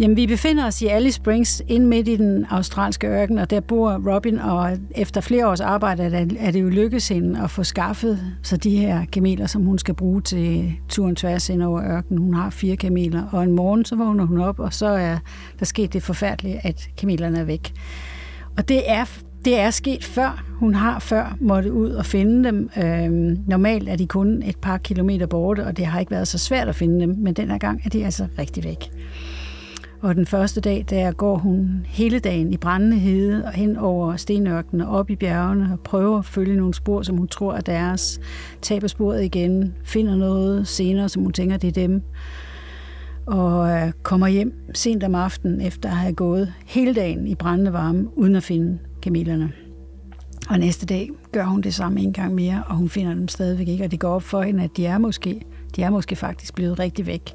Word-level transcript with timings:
Jamen, 0.00 0.16
vi 0.16 0.26
befinder 0.26 0.66
os 0.66 0.82
i 0.82 0.86
Alice 0.86 1.16
Springs, 1.16 1.62
ind 1.68 1.86
midt 1.86 2.08
i 2.08 2.16
den 2.16 2.46
australske 2.50 3.06
ørken, 3.06 3.38
og 3.38 3.50
der 3.50 3.60
bor 3.60 4.14
Robin, 4.14 4.38
og 4.38 4.78
efter 4.90 5.20
flere 5.20 5.48
års 5.48 5.60
arbejde 5.60 6.02
er 6.38 6.50
det 6.50 6.62
jo 6.62 6.68
lykkedes 6.68 7.08
hende 7.08 7.42
at 7.42 7.50
få 7.50 7.64
skaffet 7.64 8.20
så 8.42 8.56
de 8.56 8.76
her 8.76 9.04
kameler, 9.12 9.46
som 9.46 9.62
hun 9.62 9.78
skal 9.78 9.94
bruge 9.94 10.22
til 10.22 10.72
turen 10.88 11.16
tværs 11.16 11.48
ind 11.48 11.62
over 11.62 11.82
ørkenen. 11.84 12.18
Hun 12.18 12.34
har 12.34 12.50
fire 12.50 12.76
kameler, 12.76 13.22
og 13.32 13.42
en 13.42 13.52
morgen 13.52 13.84
så 13.84 13.96
vågner 13.96 14.26
hun 14.26 14.40
op, 14.40 14.58
og 14.58 14.72
så 14.72 14.86
er 14.86 15.18
der 15.58 15.64
sket 15.64 15.92
det 15.92 16.02
forfærdelige, 16.02 16.66
at 16.66 16.88
kamelerne 16.96 17.38
er 17.38 17.44
væk. 17.44 17.72
Og 18.56 18.68
det 18.68 18.90
er 18.90 19.04
det 19.44 19.58
er 19.58 19.70
sket 19.70 20.04
før. 20.04 20.44
Hun 20.58 20.74
har 20.74 20.98
før 20.98 21.36
måtte 21.40 21.72
ud 21.72 21.90
og 21.90 22.06
finde 22.06 22.44
dem. 22.44 22.70
Øhm, 22.76 23.38
normalt 23.46 23.88
er 23.88 23.96
de 23.96 24.06
kun 24.06 24.42
et 24.42 24.56
par 24.56 24.78
kilometer 24.78 25.26
borte, 25.26 25.66
og 25.66 25.76
det 25.76 25.86
har 25.86 26.00
ikke 26.00 26.10
været 26.10 26.28
så 26.28 26.38
svært 26.38 26.68
at 26.68 26.74
finde 26.74 27.00
dem, 27.00 27.16
men 27.18 27.34
den 27.34 27.50
her 27.50 27.58
gang 27.58 27.80
er 27.84 27.88
de 27.88 28.04
altså 28.04 28.26
rigtig 28.38 28.64
væk. 28.64 28.90
Og 30.06 30.14
den 30.14 30.26
første 30.26 30.60
dag, 30.60 30.84
der 30.90 31.12
går 31.12 31.36
hun 31.36 31.86
hele 31.88 32.18
dagen 32.18 32.52
i 32.52 32.56
brændende 32.56 32.96
hede 32.96 33.44
og 33.44 33.52
hen 33.52 33.76
over 33.76 34.16
stenørkenen 34.16 34.86
og 34.86 34.98
op 34.98 35.10
i 35.10 35.16
bjergene 35.16 35.68
og 35.72 35.80
prøver 35.80 36.18
at 36.18 36.24
følge 36.24 36.56
nogle 36.56 36.74
spor, 36.74 37.02
som 37.02 37.16
hun 37.16 37.28
tror 37.28 37.54
er 37.54 37.60
deres. 37.60 38.20
Taber 38.62 38.86
sporet 38.86 39.24
igen, 39.24 39.74
finder 39.84 40.16
noget 40.16 40.68
senere, 40.68 41.08
som 41.08 41.22
hun 41.22 41.32
tænker, 41.32 41.56
det 41.56 41.68
er 41.68 41.72
dem. 41.72 42.02
Og 43.26 43.70
øh, 43.70 43.92
kommer 44.02 44.26
hjem 44.28 44.54
sent 44.74 45.04
om 45.04 45.14
aftenen 45.14 45.60
efter 45.60 45.88
at 45.88 45.96
have 45.96 46.14
gået 46.14 46.52
hele 46.66 46.94
dagen 46.94 47.26
i 47.26 47.34
brændende 47.34 47.72
varme, 47.72 48.18
uden 48.18 48.36
at 48.36 48.42
finde 48.42 48.78
kamelerne. 49.02 49.52
Og 50.50 50.58
næste 50.58 50.86
dag 50.86 51.10
gør 51.32 51.44
hun 51.44 51.60
det 51.60 51.74
samme 51.74 52.00
en 52.00 52.12
gang 52.12 52.34
mere, 52.34 52.62
og 52.66 52.76
hun 52.76 52.88
finder 52.88 53.14
dem 53.14 53.28
stadigvæk 53.28 53.68
ikke, 53.68 53.84
og 53.84 53.90
det 53.90 54.00
går 54.00 54.14
op 54.14 54.22
for 54.22 54.42
hende, 54.42 54.64
at 54.64 54.76
de 54.76 54.86
er 54.86 54.98
måske, 54.98 55.40
de 55.76 55.82
er 55.82 55.90
måske 55.90 56.16
faktisk 56.16 56.54
blevet 56.54 56.78
rigtig 56.78 57.06
væk. 57.06 57.34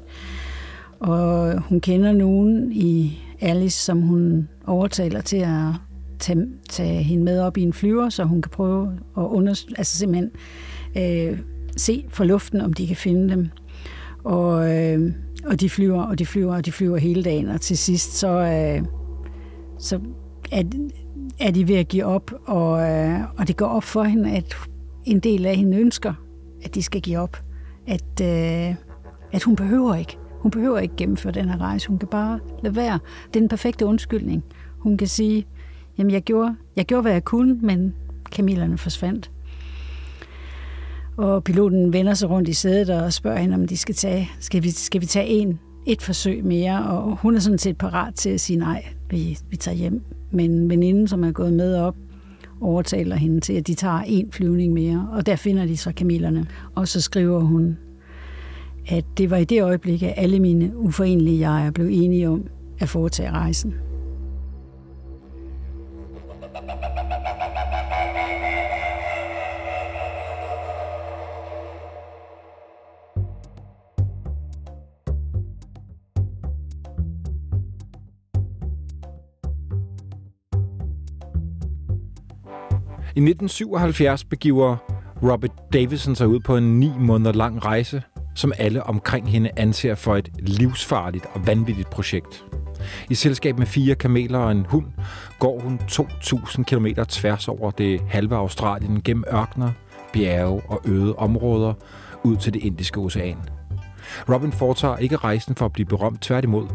Og 1.02 1.60
hun 1.62 1.80
kender 1.80 2.12
nogen 2.12 2.72
i 2.72 3.18
Alice, 3.40 3.84
som 3.84 4.00
hun 4.00 4.48
overtaler 4.66 5.20
til 5.20 5.36
at 5.36 5.74
tage, 6.18 6.46
tage 6.68 7.02
hende 7.02 7.24
med 7.24 7.40
op 7.40 7.56
i 7.56 7.62
en 7.62 7.72
flyver, 7.72 8.08
så 8.08 8.24
hun 8.24 8.42
kan 8.42 8.50
prøve 8.50 8.92
at 9.16 9.22
undersøge, 9.22 9.74
altså 9.78 9.98
simpelthen 9.98 10.30
øh, 10.96 11.38
se 11.76 12.04
for 12.08 12.24
luften, 12.24 12.60
om 12.60 12.72
de 12.72 12.86
kan 12.86 12.96
finde 12.96 13.28
dem. 13.28 13.48
Og, 14.24 14.78
øh, 14.78 15.12
og 15.46 15.60
de 15.60 15.70
flyver, 15.70 16.02
og 16.02 16.18
de 16.18 16.26
flyver, 16.26 16.54
og 16.54 16.66
de 16.66 16.72
flyver 16.72 16.96
hele 16.96 17.22
dagen, 17.22 17.48
og 17.48 17.60
til 17.60 17.78
sidst 17.78 18.12
så, 18.12 18.28
øh, 18.28 18.84
så 19.78 20.00
er, 20.52 20.62
er 21.40 21.50
de 21.50 21.68
ved 21.68 21.76
at 21.76 21.88
give 21.88 22.04
op, 22.04 22.32
og, 22.46 22.90
øh, 22.90 23.20
og 23.38 23.48
det 23.48 23.56
går 23.56 23.66
op 23.66 23.84
for 23.84 24.02
hende, 24.02 24.30
at 24.30 24.56
en 25.04 25.20
del 25.20 25.46
af 25.46 25.56
hende 25.56 25.78
ønsker, 25.78 26.14
at 26.64 26.74
de 26.74 26.82
skal 26.82 27.00
give 27.00 27.18
op. 27.18 27.36
At, 27.86 28.20
øh, 28.22 28.74
at 29.32 29.42
hun 29.42 29.56
behøver 29.56 29.94
ikke. 29.94 30.18
Hun 30.42 30.50
behøver 30.50 30.78
ikke 30.78 30.96
gennemføre 30.96 31.32
den 31.32 31.48
her 31.48 31.60
rejse. 31.60 31.88
Hun 31.88 31.98
kan 31.98 32.08
bare 32.08 32.38
lade 32.62 32.76
være. 32.76 32.98
Det 33.28 33.36
er 33.36 33.40
den 33.40 33.48
perfekte 33.48 33.86
undskyldning. 33.86 34.44
Hun 34.78 34.96
kan 34.96 35.08
sige, 35.08 35.46
jamen 35.98 36.10
jeg 36.10 36.22
gjorde, 36.22 36.56
jeg 36.76 36.84
gjorde 36.84 37.02
hvad 37.02 37.12
jeg 37.12 37.24
kunne, 37.24 37.54
men 37.54 37.94
kamillerne 38.32 38.78
forsvandt. 38.78 39.30
Og 41.16 41.44
piloten 41.44 41.92
vender 41.92 42.14
sig 42.14 42.30
rundt 42.30 42.48
i 42.48 42.52
sædet 42.52 42.90
og 42.90 43.12
spørger 43.12 43.38
hende, 43.38 43.54
om 43.54 43.66
de 43.66 43.76
skal 43.76 43.94
tage, 43.94 44.30
skal 44.40 44.62
vi, 44.62 44.70
skal 44.70 45.00
vi 45.00 45.06
tage 45.06 45.26
en, 45.26 45.60
et 45.86 46.02
forsøg 46.02 46.44
mere, 46.44 46.84
og 46.84 47.16
hun 47.16 47.36
er 47.36 47.40
sådan 47.40 47.58
set 47.58 47.78
parat 47.78 48.14
til 48.14 48.30
at 48.30 48.40
sige 48.40 48.58
nej, 48.58 48.84
vi, 49.10 49.38
vi 49.50 49.56
tager 49.56 49.76
hjem. 49.76 50.02
Men 50.30 50.70
veninden, 50.70 51.08
som 51.08 51.24
er 51.24 51.32
gået 51.32 51.52
med 51.52 51.76
op, 51.76 51.96
overtaler 52.60 53.16
hende 53.16 53.40
til, 53.40 53.52
at 53.52 53.66
de 53.66 53.74
tager 53.74 54.00
en 54.06 54.32
flyvning 54.32 54.72
mere, 54.72 55.08
og 55.12 55.26
der 55.26 55.36
finder 55.36 55.66
de 55.66 55.76
så 55.76 55.92
kamillerne. 55.92 56.46
Og 56.74 56.88
så 56.88 57.00
skriver 57.00 57.40
hun, 57.40 57.78
at 58.88 59.04
det 59.18 59.30
var 59.30 59.36
i 59.36 59.44
det 59.44 59.62
øjeblik, 59.62 60.02
at 60.02 60.14
alle 60.16 60.40
mine 60.40 60.76
uforenelige 60.76 61.48
jeg'er 61.48 61.70
blev 61.70 61.86
enige 61.90 62.28
om 62.28 62.44
at 62.78 62.88
foretage 62.88 63.30
rejsen. 63.30 63.74
I 83.16 83.20
1977 83.20 84.24
begiver 84.24 84.76
Robert 85.22 85.50
Davison 85.72 86.14
sig 86.14 86.28
ud 86.28 86.40
på 86.40 86.56
en 86.56 86.80
ni 86.80 86.92
måneder 86.98 87.32
lang 87.32 87.64
rejse, 87.64 88.02
som 88.34 88.52
alle 88.58 88.82
omkring 88.82 89.30
hende 89.30 89.50
anser 89.56 89.94
for 89.94 90.16
et 90.16 90.28
livsfarligt 90.38 91.26
og 91.32 91.46
vanvittigt 91.46 91.90
projekt. 91.90 92.44
I 93.10 93.14
selskab 93.14 93.58
med 93.58 93.66
fire 93.66 93.94
kameler 93.94 94.38
og 94.38 94.52
en 94.52 94.66
hund 94.68 94.86
går 95.38 95.60
hun 95.60 95.80
2.000 95.90 96.62
km 96.62 96.86
tværs 97.08 97.48
over 97.48 97.70
det 97.70 98.00
halve 98.08 98.36
Australien 98.36 99.02
gennem 99.02 99.24
ørkner, 99.32 99.72
bjerge 100.12 100.62
og 100.68 100.80
øde 100.84 101.16
områder 101.16 101.74
ud 102.22 102.36
til 102.36 102.54
det 102.54 102.62
indiske 102.62 103.00
ocean. 103.00 103.38
Robin 104.28 104.52
foretager 104.52 104.96
ikke 104.96 105.16
rejsen 105.16 105.54
for 105.54 105.64
at 105.64 105.72
blive 105.72 105.86
berømt, 105.86 106.20
tværtimod. 106.20 106.66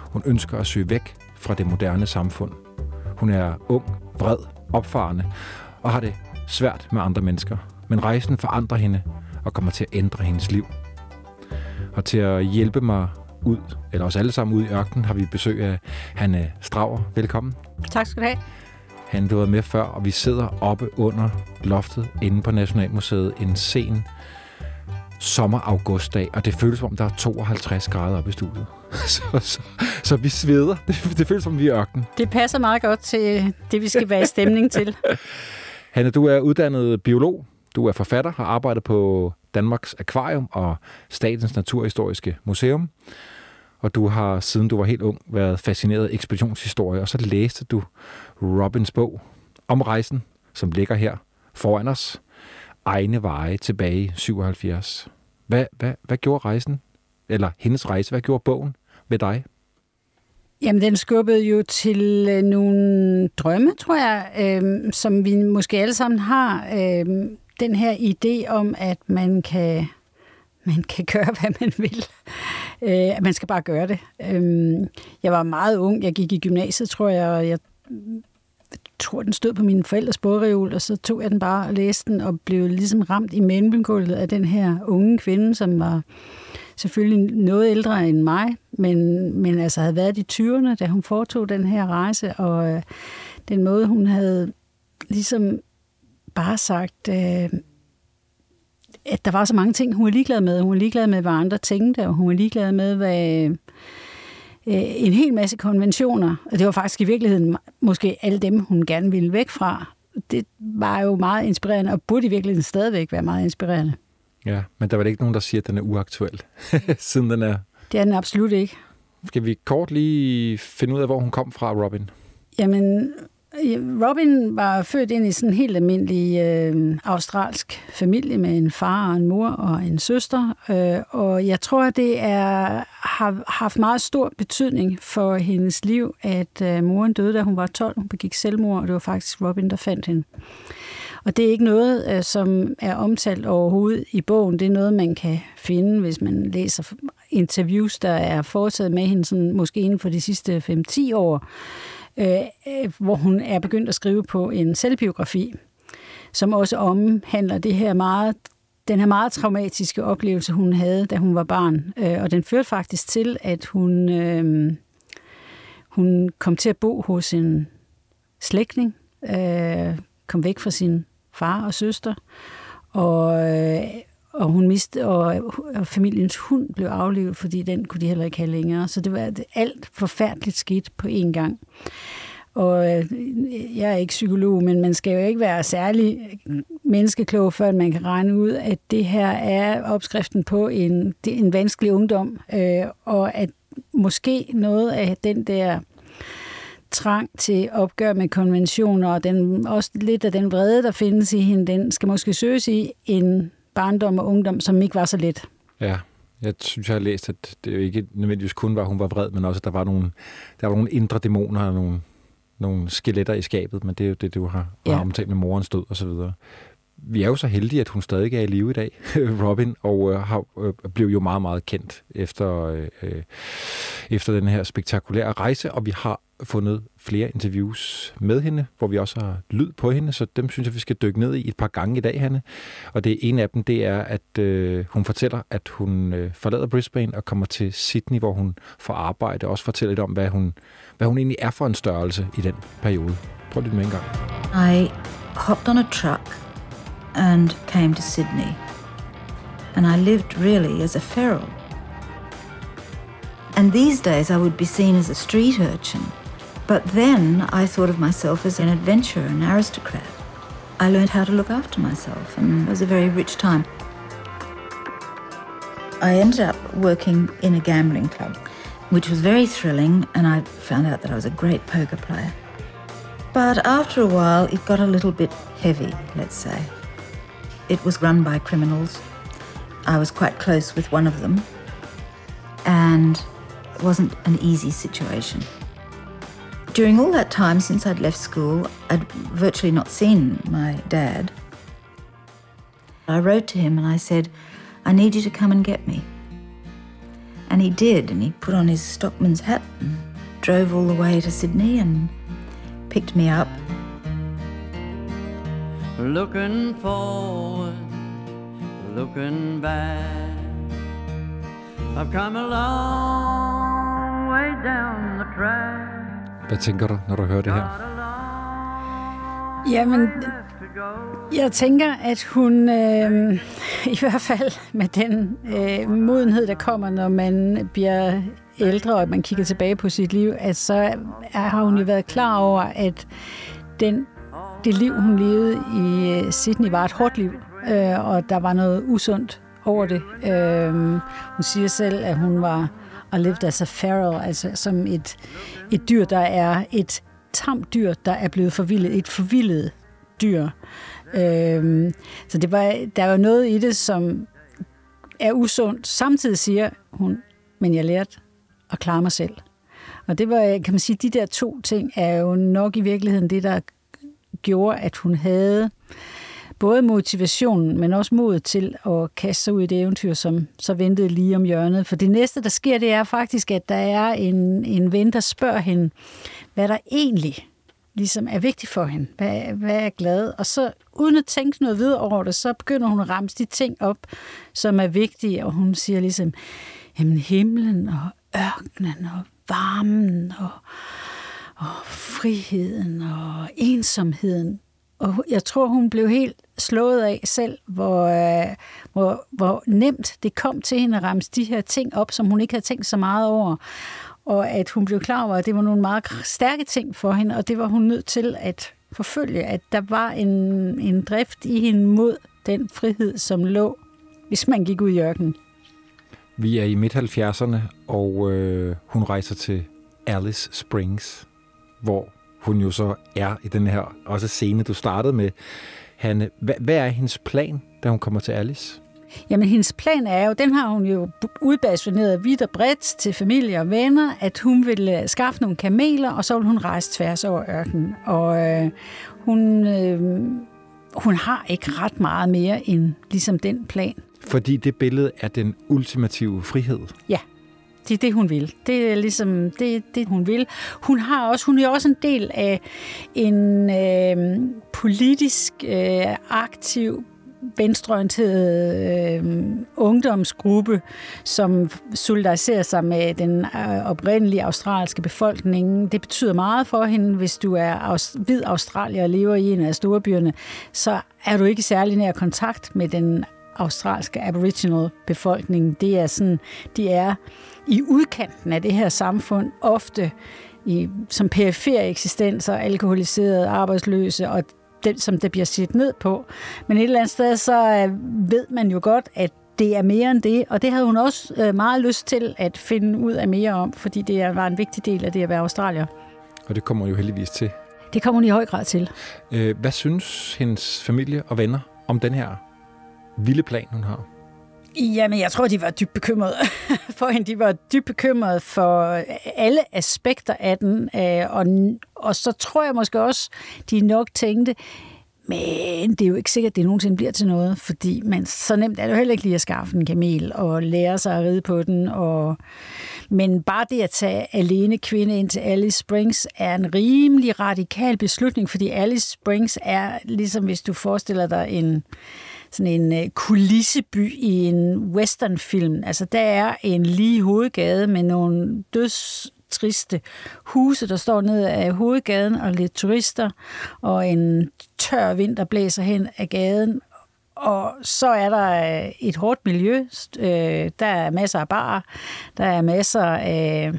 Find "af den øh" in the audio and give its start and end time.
510.40-511.26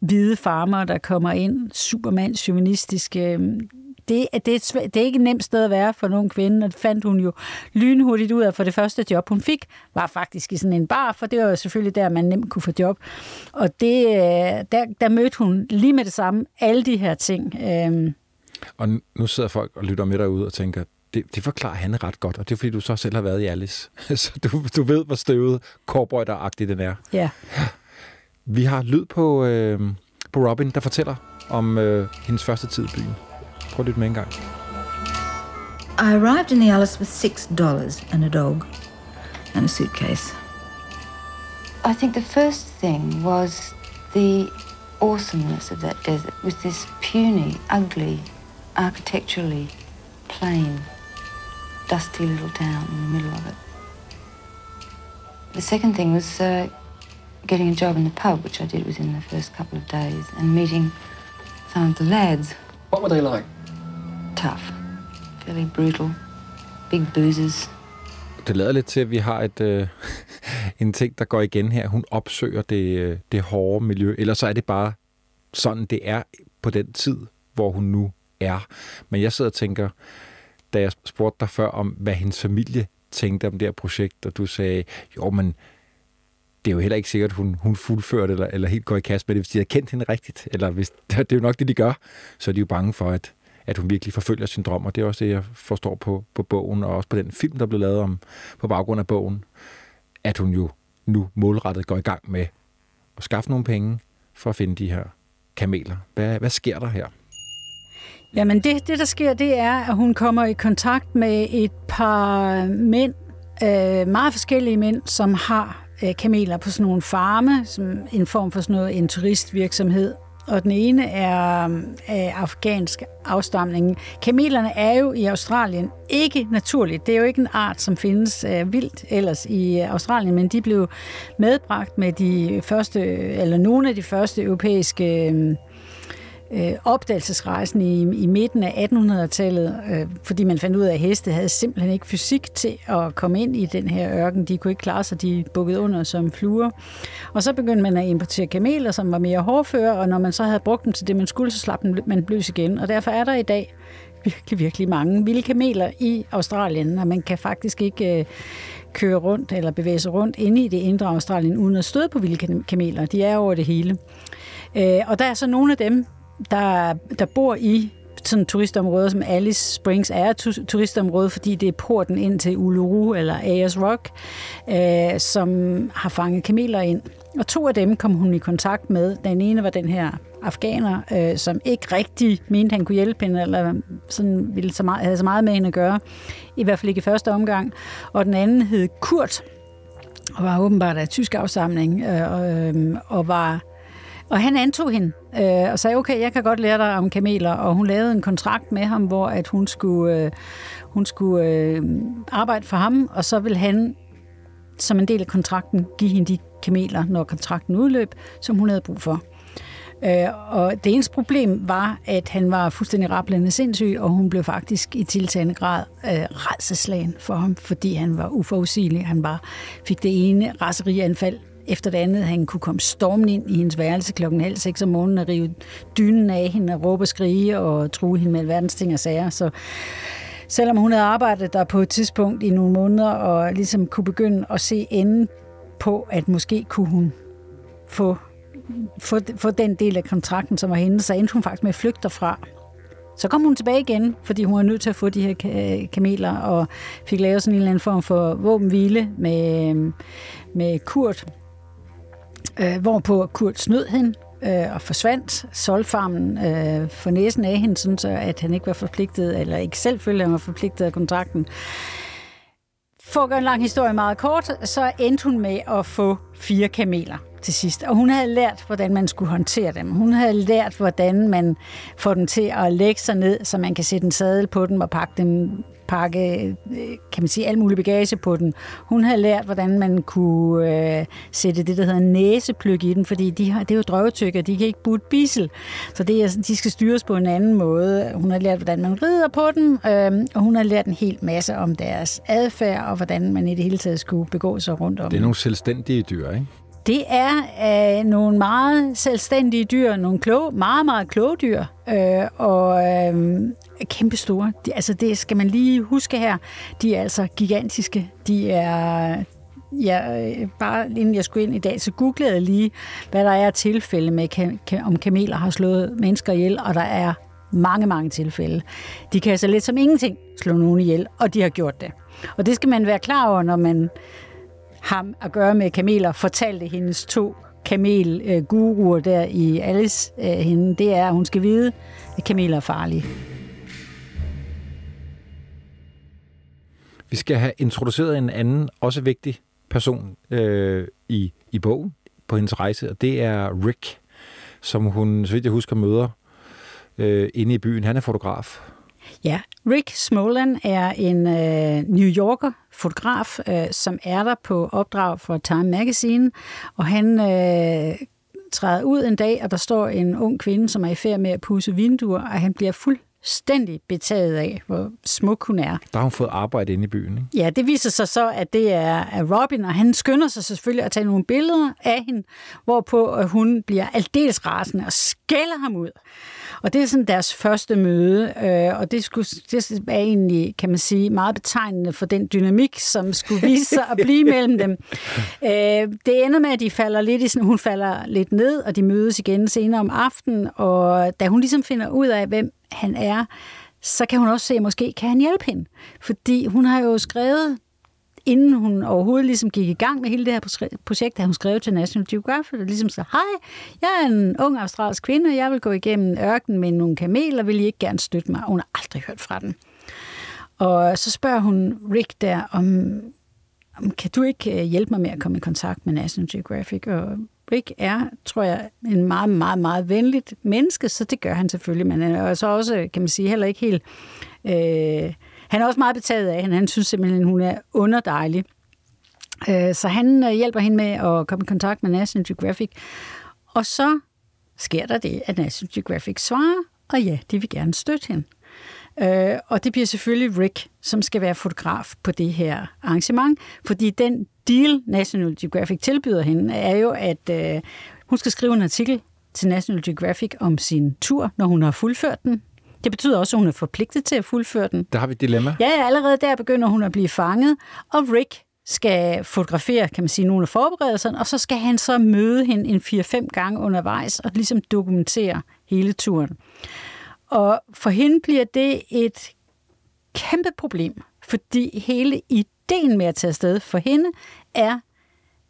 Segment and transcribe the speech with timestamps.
[0.00, 1.70] hvide farmer, der kommer ind.
[1.72, 3.60] supermand, chauvinistiske øh,
[4.08, 6.72] det, det, er det er ikke et nemt sted at være for nogle kvinde, og
[6.72, 7.32] det fandt hun jo
[7.72, 9.64] lynhurtigt ud af, for det første job, hun fik,
[9.94, 12.62] var faktisk i sådan en bar, for det var jo selvfølgelig der, man nemt kunne
[12.62, 12.98] få job.
[13.52, 14.12] Og det, øh,
[14.72, 17.54] der, der mødte hun lige med det samme alle de her ting.
[17.62, 18.14] Øhm.
[18.78, 22.20] Og nu sidder folk og lytter med derude og tænker, det, det forklarer han ret
[22.20, 23.90] godt, og det er fordi, du så selv har været i Alice.
[24.16, 26.94] så du, du ved, hvor støvet cowboy-agtig den er.
[27.12, 27.30] Ja.
[28.44, 29.80] Vi har lyd på, øh,
[30.32, 31.14] på Robin, der fortæller
[31.48, 33.29] om øh, hendes første tid i byen.
[33.72, 34.32] Prøv lidt med en gang.
[35.98, 38.64] I arrived in the Alice with six dollars and a dog
[39.54, 40.34] and a suitcase.
[41.84, 43.74] I think the first thing was
[44.14, 44.48] the
[45.00, 48.20] awesomeness of that desert with this puny, ugly,
[48.76, 49.68] architecturally
[50.28, 50.80] plain,
[51.88, 53.54] dusty little town in the middle of it.
[55.52, 56.68] The second thing was uh,
[57.46, 60.24] getting a job in the pub, which I did within the first couple of days,
[60.38, 60.92] and meeting
[61.72, 62.54] some of the lads.
[62.90, 63.44] What were they like?
[64.36, 64.62] Tough.
[65.40, 66.10] Fairly brutal.
[66.90, 67.70] Big bruises.
[68.46, 69.86] Det lader lidt til, at vi har et, øh,
[70.80, 71.88] en ting, der går igen her.
[71.88, 74.92] Hun opsøger det, øh, det hårde miljø, eller så er det bare
[75.54, 76.22] sådan, det er
[76.62, 77.16] på den tid,
[77.54, 78.66] hvor hun nu er.
[79.10, 79.88] Men jeg sidder og tænker,
[80.72, 84.36] da jeg spurgte dig før om, hvad hendes familie tænkte om det her projekt, og
[84.36, 84.84] du sagde,
[85.16, 85.54] jo, men
[86.64, 88.96] det er jo heller ikke sikkert, at hun, hun fuldfører det, eller, eller helt går
[88.96, 91.42] i kast med det, hvis de har kendt hende rigtigt, eller hvis, det er jo
[91.42, 91.92] nok det, de gør,
[92.38, 93.34] så er de jo bange for, at,
[93.66, 96.42] at hun virkelig forfølger sin drøm, og det er også det, jeg forstår på, på
[96.42, 98.18] bogen, og også på den film, der blev lavet om,
[98.58, 99.44] på baggrund af bogen,
[100.24, 100.70] at hun jo
[101.06, 102.46] nu målrettet går i gang med
[103.16, 103.98] at skaffe nogle penge
[104.34, 105.04] for at finde de her
[105.56, 105.96] kameler.
[106.14, 107.06] Hvad, hvad sker der her?
[108.34, 112.66] Jamen det, det, der sker, det er, at hun kommer i kontakt med et par
[112.66, 113.14] mænd,
[113.62, 118.50] øh, meget forskellige mænd, som har øh, kameler på sådan nogle farme, som en form
[118.50, 120.14] for sådan noget, en turistvirksomhed
[120.50, 121.68] og den ene er
[122.08, 123.96] af afghansk afstamning.
[124.22, 127.06] Kamelerne er jo i Australien ikke naturligt.
[127.06, 130.48] Det er jo ikke en art, som findes øh, vildt ellers i øh, Australien, men
[130.48, 130.88] de blev
[131.38, 135.56] medbragt med de første, eller nogle af de første europæiske øh,
[136.50, 141.32] øh, opdagelsesrejsen i, i midten af 1800-tallet, øh, fordi man fandt ud af, at heste
[141.32, 144.44] havde simpelthen ikke fysik til at komme ind i den her ørken.
[144.44, 146.70] De kunne ikke klare sig, de bukkede under som fluer.
[147.32, 150.44] Og så begyndte man at importere kameler, som var mere hårdføre, og når man så
[150.44, 152.78] havde brugt dem til det, man skulle, så slap man løs igen.
[152.78, 153.74] Og derfor er der i dag
[154.24, 158.24] virkelig, virkelig mange vilde kameler i Australien, og man kan faktisk ikke øh,
[158.92, 162.18] køre rundt eller bevæge sig rundt inde i det indre Australien uden at støde på
[162.18, 163.06] vilde kameler.
[163.06, 163.96] De er over det hele.
[164.74, 166.06] Øh, og der er så nogle af dem,
[166.50, 167.92] der, der bor i
[168.24, 170.36] sådan turistområde som Alice Springs er et
[170.68, 174.10] turistområde, fordi det er porten ind til Uluru eller Ayers Rock,
[174.70, 177.02] øh, som har fanget kameler ind.
[177.38, 179.16] Og to af dem kom hun i kontakt med.
[179.24, 180.10] Den ene var den her
[180.42, 183.74] afghaner, øh, som ikke rigtig mente, han kunne hjælpe hende, eller
[184.08, 186.00] sådan ville så meget, havde så meget med hende at gøre.
[186.56, 187.72] I hvert fald ikke i første omgang.
[188.12, 189.42] Og den anden hed Kurt,
[190.36, 193.69] og var åbenbart af tysk afsamling, øh, øh, og øhm, var
[194.30, 197.52] og han antog hende øh, og sagde, okay, jeg kan godt lære dig om kameler,
[197.52, 200.30] og hun lavede en kontrakt med ham, hvor at hun skulle, øh,
[200.82, 201.82] hun skulle øh,
[202.32, 203.96] arbejde for ham, og så vil han
[204.78, 208.80] som en del af kontrakten give hende de kameler, når kontrakten udløb, som hun havde
[208.80, 209.22] brug for.
[210.04, 214.44] Øh, og det eneste problem var, at han var fuldstændig rablende sindssyg, og hun blev
[214.44, 219.06] faktisk i tiltagende grad øh, redselslagen for ham, fordi han var uforudsigelig.
[219.06, 219.38] Han bare
[219.86, 222.24] fik det ene raserianfald efter det andet.
[222.24, 225.54] Han kunne komme stormen ind i hendes værelse klokken halv seks om morgenen og rive
[225.98, 229.30] dynen af hende og råbe og skrige og true hende med alverdens ting og sager.
[229.30, 229.50] Så
[230.48, 234.46] selvom hun havde arbejdet der på et tidspunkt i nogle måneder og ligesom kunne begynde
[234.50, 235.28] at se enden
[235.78, 237.12] på, at måske kunne hun
[237.88, 238.16] få,
[238.98, 241.74] få, få den del af kontrakten, som var hende, så endte hun faktisk med at
[241.74, 242.38] flygte derfra.
[243.16, 245.34] Så kom hun tilbage igen, fordi hun var nødt til at få de her
[245.92, 246.66] kameler, og
[247.06, 249.74] fik lavet sådan en eller anden form for våbenhvile med,
[250.54, 251.26] med Kurt,
[252.60, 255.46] øh, hvorpå Kurt snød hende øh, og forsvandt.
[255.52, 259.78] Solfarmen øh, for næsen af hende, sådan så at han ikke var forpligtet, eller ikke
[259.78, 261.46] selv følte, at han var forpligtet af kontrakten.
[263.04, 266.68] For at gøre en lang historie meget kort, så endte hun med at få fire
[266.68, 267.82] kameler til sidst.
[267.82, 269.90] Og hun havde lært, hvordan man skulle håndtere dem.
[269.90, 271.56] Hun havde lært, hvordan man
[271.96, 274.80] får dem til at lægge sig ned, så man kan sætte en sadel på dem
[274.80, 275.50] og pakke dem
[275.90, 276.76] pakke, øh,
[277.12, 278.54] kan man sige, al mulig bagage på den.
[278.78, 283.30] Hun havde lært, hvordan man kunne øh, sætte det, der hedder næsepløk i den, fordi
[283.30, 285.50] de har, det er jo drøvetykker, de kan ikke butte bisel.
[285.94, 288.12] Så det er, de skal styres på en anden måde.
[288.14, 291.18] Hun har lært, hvordan man rider på den, øh, og hun har lært en hel
[291.22, 295.00] masse om deres adfærd, og hvordan man i det hele taget skulle begå sig rundt
[295.00, 295.10] om.
[295.10, 296.46] Det er nogle selvstændige dyr, ikke?
[296.90, 302.88] Det er øh, nogle meget selvstændige dyr, nogle kloge, meget, meget kloge dyr, øh, og
[302.88, 303.40] øh,
[303.84, 304.52] kæmpe store.
[304.66, 306.36] De, altså det skal man lige huske her.
[306.82, 308.10] De er altså gigantiske.
[308.26, 309.24] De er,
[309.72, 312.70] ja, øh, bare inden jeg skulle ind i dag, så googlede jeg lige,
[313.10, 317.14] hvad der er tilfælde med, om kameler har slået mennesker ihjel, og der er
[317.52, 318.62] mange, mange tilfælde.
[319.12, 321.92] De kan altså lidt som ingenting slå nogen ihjel, og de har gjort det.
[322.36, 323.90] Og det skal man være klar over, når man
[324.80, 330.74] ham at gøre med kameler, fortalte hendes to kamelguruer øh, der i Alice øh, hende,
[330.74, 331.72] det er, at hun skal vide,
[332.18, 333.04] at kameler er farlige.
[337.10, 339.38] Vi skal have introduceret en anden, også vigtig
[339.70, 341.94] person øh, i, i bogen
[342.26, 343.98] på hendes rejse, og det er Rick,
[344.60, 346.08] som hun, så vidt jeg husker, møder
[346.98, 347.84] øh, inde i byen.
[347.84, 348.69] Han er fotograf.
[349.24, 355.20] Ja, Rick Smolan er en øh, New Yorker fotograf, øh, som er der på opdrag
[355.20, 356.30] for Time Magazine,
[356.76, 357.98] og han øh,
[358.52, 361.30] træder ud en dag, og der står en ung kvinde, som er i færd med
[361.30, 365.78] at pusse vinduer, og han bliver fuld fuldstændig betaget af, hvor smuk hun er.
[365.92, 367.28] Der har hun fået arbejde inde i byen, ikke?
[367.34, 370.92] Ja, det viser sig så, at det er Robin, og han skynder sig selvfølgelig at
[370.92, 372.22] tage nogle billeder af hende,
[372.64, 375.90] hvorpå hun bliver aldeles rasende og skælder ham ud.
[376.62, 380.68] Og det er sådan deres første møde, øh, og det, skulle, det er egentlig, kan
[380.68, 384.70] man sige, meget betegnende for den dynamik, som skulle vise sig at blive mellem dem.
[385.44, 388.76] Øh, det ender med, at de falder lidt i sådan, hun falder lidt ned, og
[388.76, 392.96] de mødes igen senere om aftenen, og da hun ligesom finder ud af, hvem han
[392.96, 393.24] er,
[393.82, 395.64] så kan hun også se, at måske kan han hjælpe hende.
[396.00, 397.58] Fordi hun har jo skrevet
[398.30, 401.62] inden hun overhovedet ligesom gik i gang med hele det her projekt, havde hun skrevet
[401.62, 403.20] til National Geographic, og ligesom så, hej,
[403.80, 407.60] jeg er en ung australsk kvinde, jeg vil gå igennem ørkenen med nogle kameler, vil
[407.60, 408.42] I ikke gerne støtte mig?
[408.46, 409.54] Hun har aldrig hørt fra den.
[410.58, 412.94] Og så spørger hun Rick der, om,
[413.76, 416.86] om kan du ikke øh, hjælpe mig med at komme i kontakt med National Geographic?
[416.86, 417.16] Og
[417.52, 421.86] Rick er, tror jeg, en meget, meget, meget venligt menneske, så det gør han selvfølgelig,
[421.86, 423.82] men han er så også, kan man sige, heller ikke helt...
[424.44, 425.14] Øh,
[425.50, 426.56] han er også meget betaget af hende.
[426.56, 428.44] Han synes simpelthen, hun er underdejlig.
[429.48, 432.70] Øh, så han øh, hjælper hende med at komme i kontakt med National Geographic.
[433.54, 434.00] Og så
[434.58, 438.24] sker der det, at National Geographic svarer, og ja, de vil gerne støtte hende.
[439.02, 443.90] Øh, og det bliver selvfølgelig Rick, som skal være fotograf på det her arrangement, fordi
[443.90, 447.60] den deal, National Geographic tilbyder hende, er jo, at øh,
[448.06, 449.00] hun skal skrive en artikel
[449.34, 452.42] til National Geographic om sin tur, når hun har fuldført den.
[452.84, 454.86] Det betyder også, at hun er forpligtet til at fuldføre den.
[454.92, 455.56] Der har vi et dilemma.
[455.60, 457.56] Ja, allerede der begynder hun at blive fanget,
[457.92, 461.98] og Rick skal fotografere, kan man sige, nogle af forberedelserne, og så skal han så
[461.98, 466.30] møde hende en 4-5 gange undervejs og ligesom dokumentere hele turen.
[467.30, 469.30] Og for hende bliver det et
[470.14, 474.10] kæmpe problem, fordi hele ideen med at tage afsted for hende
[474.54, 474.80] er,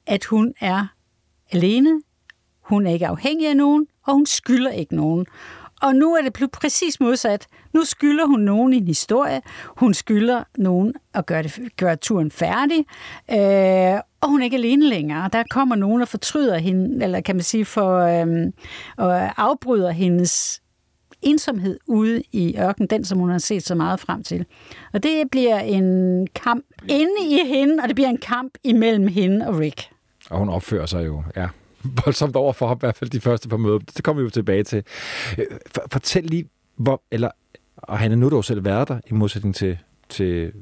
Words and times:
at 0.07 0.25
hun 0.25 0.55
er 0.61 0.87
alene, 1.53 2.03
hun 2.61 2.87
er 2.87 2.91
ikke 2.91 3.07
afhængig 3.07 3.49
af 3.49 3.57
nogen, 3.57 3.87
og 4.07 4.15
hun 4.15 4.27
skylder 4.27 4.71
ikke 4.71 4.97
nogen. 4.97 5.27
Og 5.83 5.95
nu 5.95 6.15
er 6.15 6.23
det 6.23 6.33
blevet 6.33 6.51
præcis 6.51 7.01
modsat. 7.01 7.47
Nu 7.73 7.85
skylder 7.85 8.27
hun 8.27 8.41
nogen 8.41 8.73
en 8.73 8.87
historie. 8.87 9.43
Hun 9.67 9.95
skylder 9.95 10.45
nogen 10.59 10.95
at 11.15 11.27
gøre, 11.27 11.43
det, 11.43 11.77
gøre 11.77 11.97
turen 11.97 12.31
færdig. 12.31 12.79
Øh, 13.31 14.01
og 14.21 14.29
hun 14.29 14.41
er 14.41 14.45
ikke 14.45 14.57
alene 14.57 14.89
længere. 14.89 15.31
Der 15.33 15.43
kommer 15.51 15.77
nogen 15.77 16.03
og 16.03 16.09
fortryder 16.09 16.59
hende, 16.59 17.05
eller 17.05 17.21
kan 17.21 17.37
man 17.37 17.43
sige, 17.43 17.65
for 17.65 17.99
øh, 17.99 18.53
og 18.97 19.43
afbryder 19.43 19.91
hendes 19.91 20.63
ensomhed 21.23 21.79
ude 21.87 22.23
i 22.33 22.57
ørken, 22.59 22.87
den 22.87 23.05
som 23.05 23.19
hun 23.19 23.31
har 23.31 23.39
set 23.39 23.63
så 23.63 23.75
meget 23.75 24.01
frem 24.01 24.23
til. 24.23 24.45
Og 24.93 25.03
det 25.03 25.31
bliver 25.31 25.59
en 25.59 26.27
kamp 26.27 26.65
inde 26.89 27.13
i 27.29 27.39
hende, 27.47 27.83
og 27.83 27.89
det 27.89 27.97
bliver 27.97 28.09
en 28.09 28.19
kamp 28.19 28.55
imellem 28.65 29.07
hende 29.07 29.47
og 29.47 29.59
Rick. 29.59 29.91
Og 30.31 30.39
hun 30.39 30.49
opfører 30.49 30.87
sig 30.87 31.07
jo, 31.07 31.23
ja, 31.37 31.49
voldsomt 31.85 32.37
over 32.37 32.53
for 32.53 32.69
ham, 32.69 32.77
i 32.77 32.81
hvert 32.81 32.97
fald 32.97 33.11
de 33.11 33.21
første 33.21 33.49
par 33.49 33.57
møder. 33.57 33.79
Det 33.79 34.05
kommer 34.05 34.23
vi 34.23 34.25
jo 34.25 34.31
tilbage 34.31 34.65
til. 34.65 34.85
Øh, 35.39 35.47
fortæl 35.93 36.25
lige, 36.25 36.49
hvor, 36.77 37.03
eller, 37.11 37.31
og 37.77 37.99
han 37.99 38.13
er 38.13 38.17
nu 38.17 38.31
dog 38.31 38.45
selv 38.45 38.65
været 38.65 38.89
der, 38.89 39.01
i 39.07 39.15
modsætning 39.15 39.55
til, 39.55 39.79
til 40.09 40.53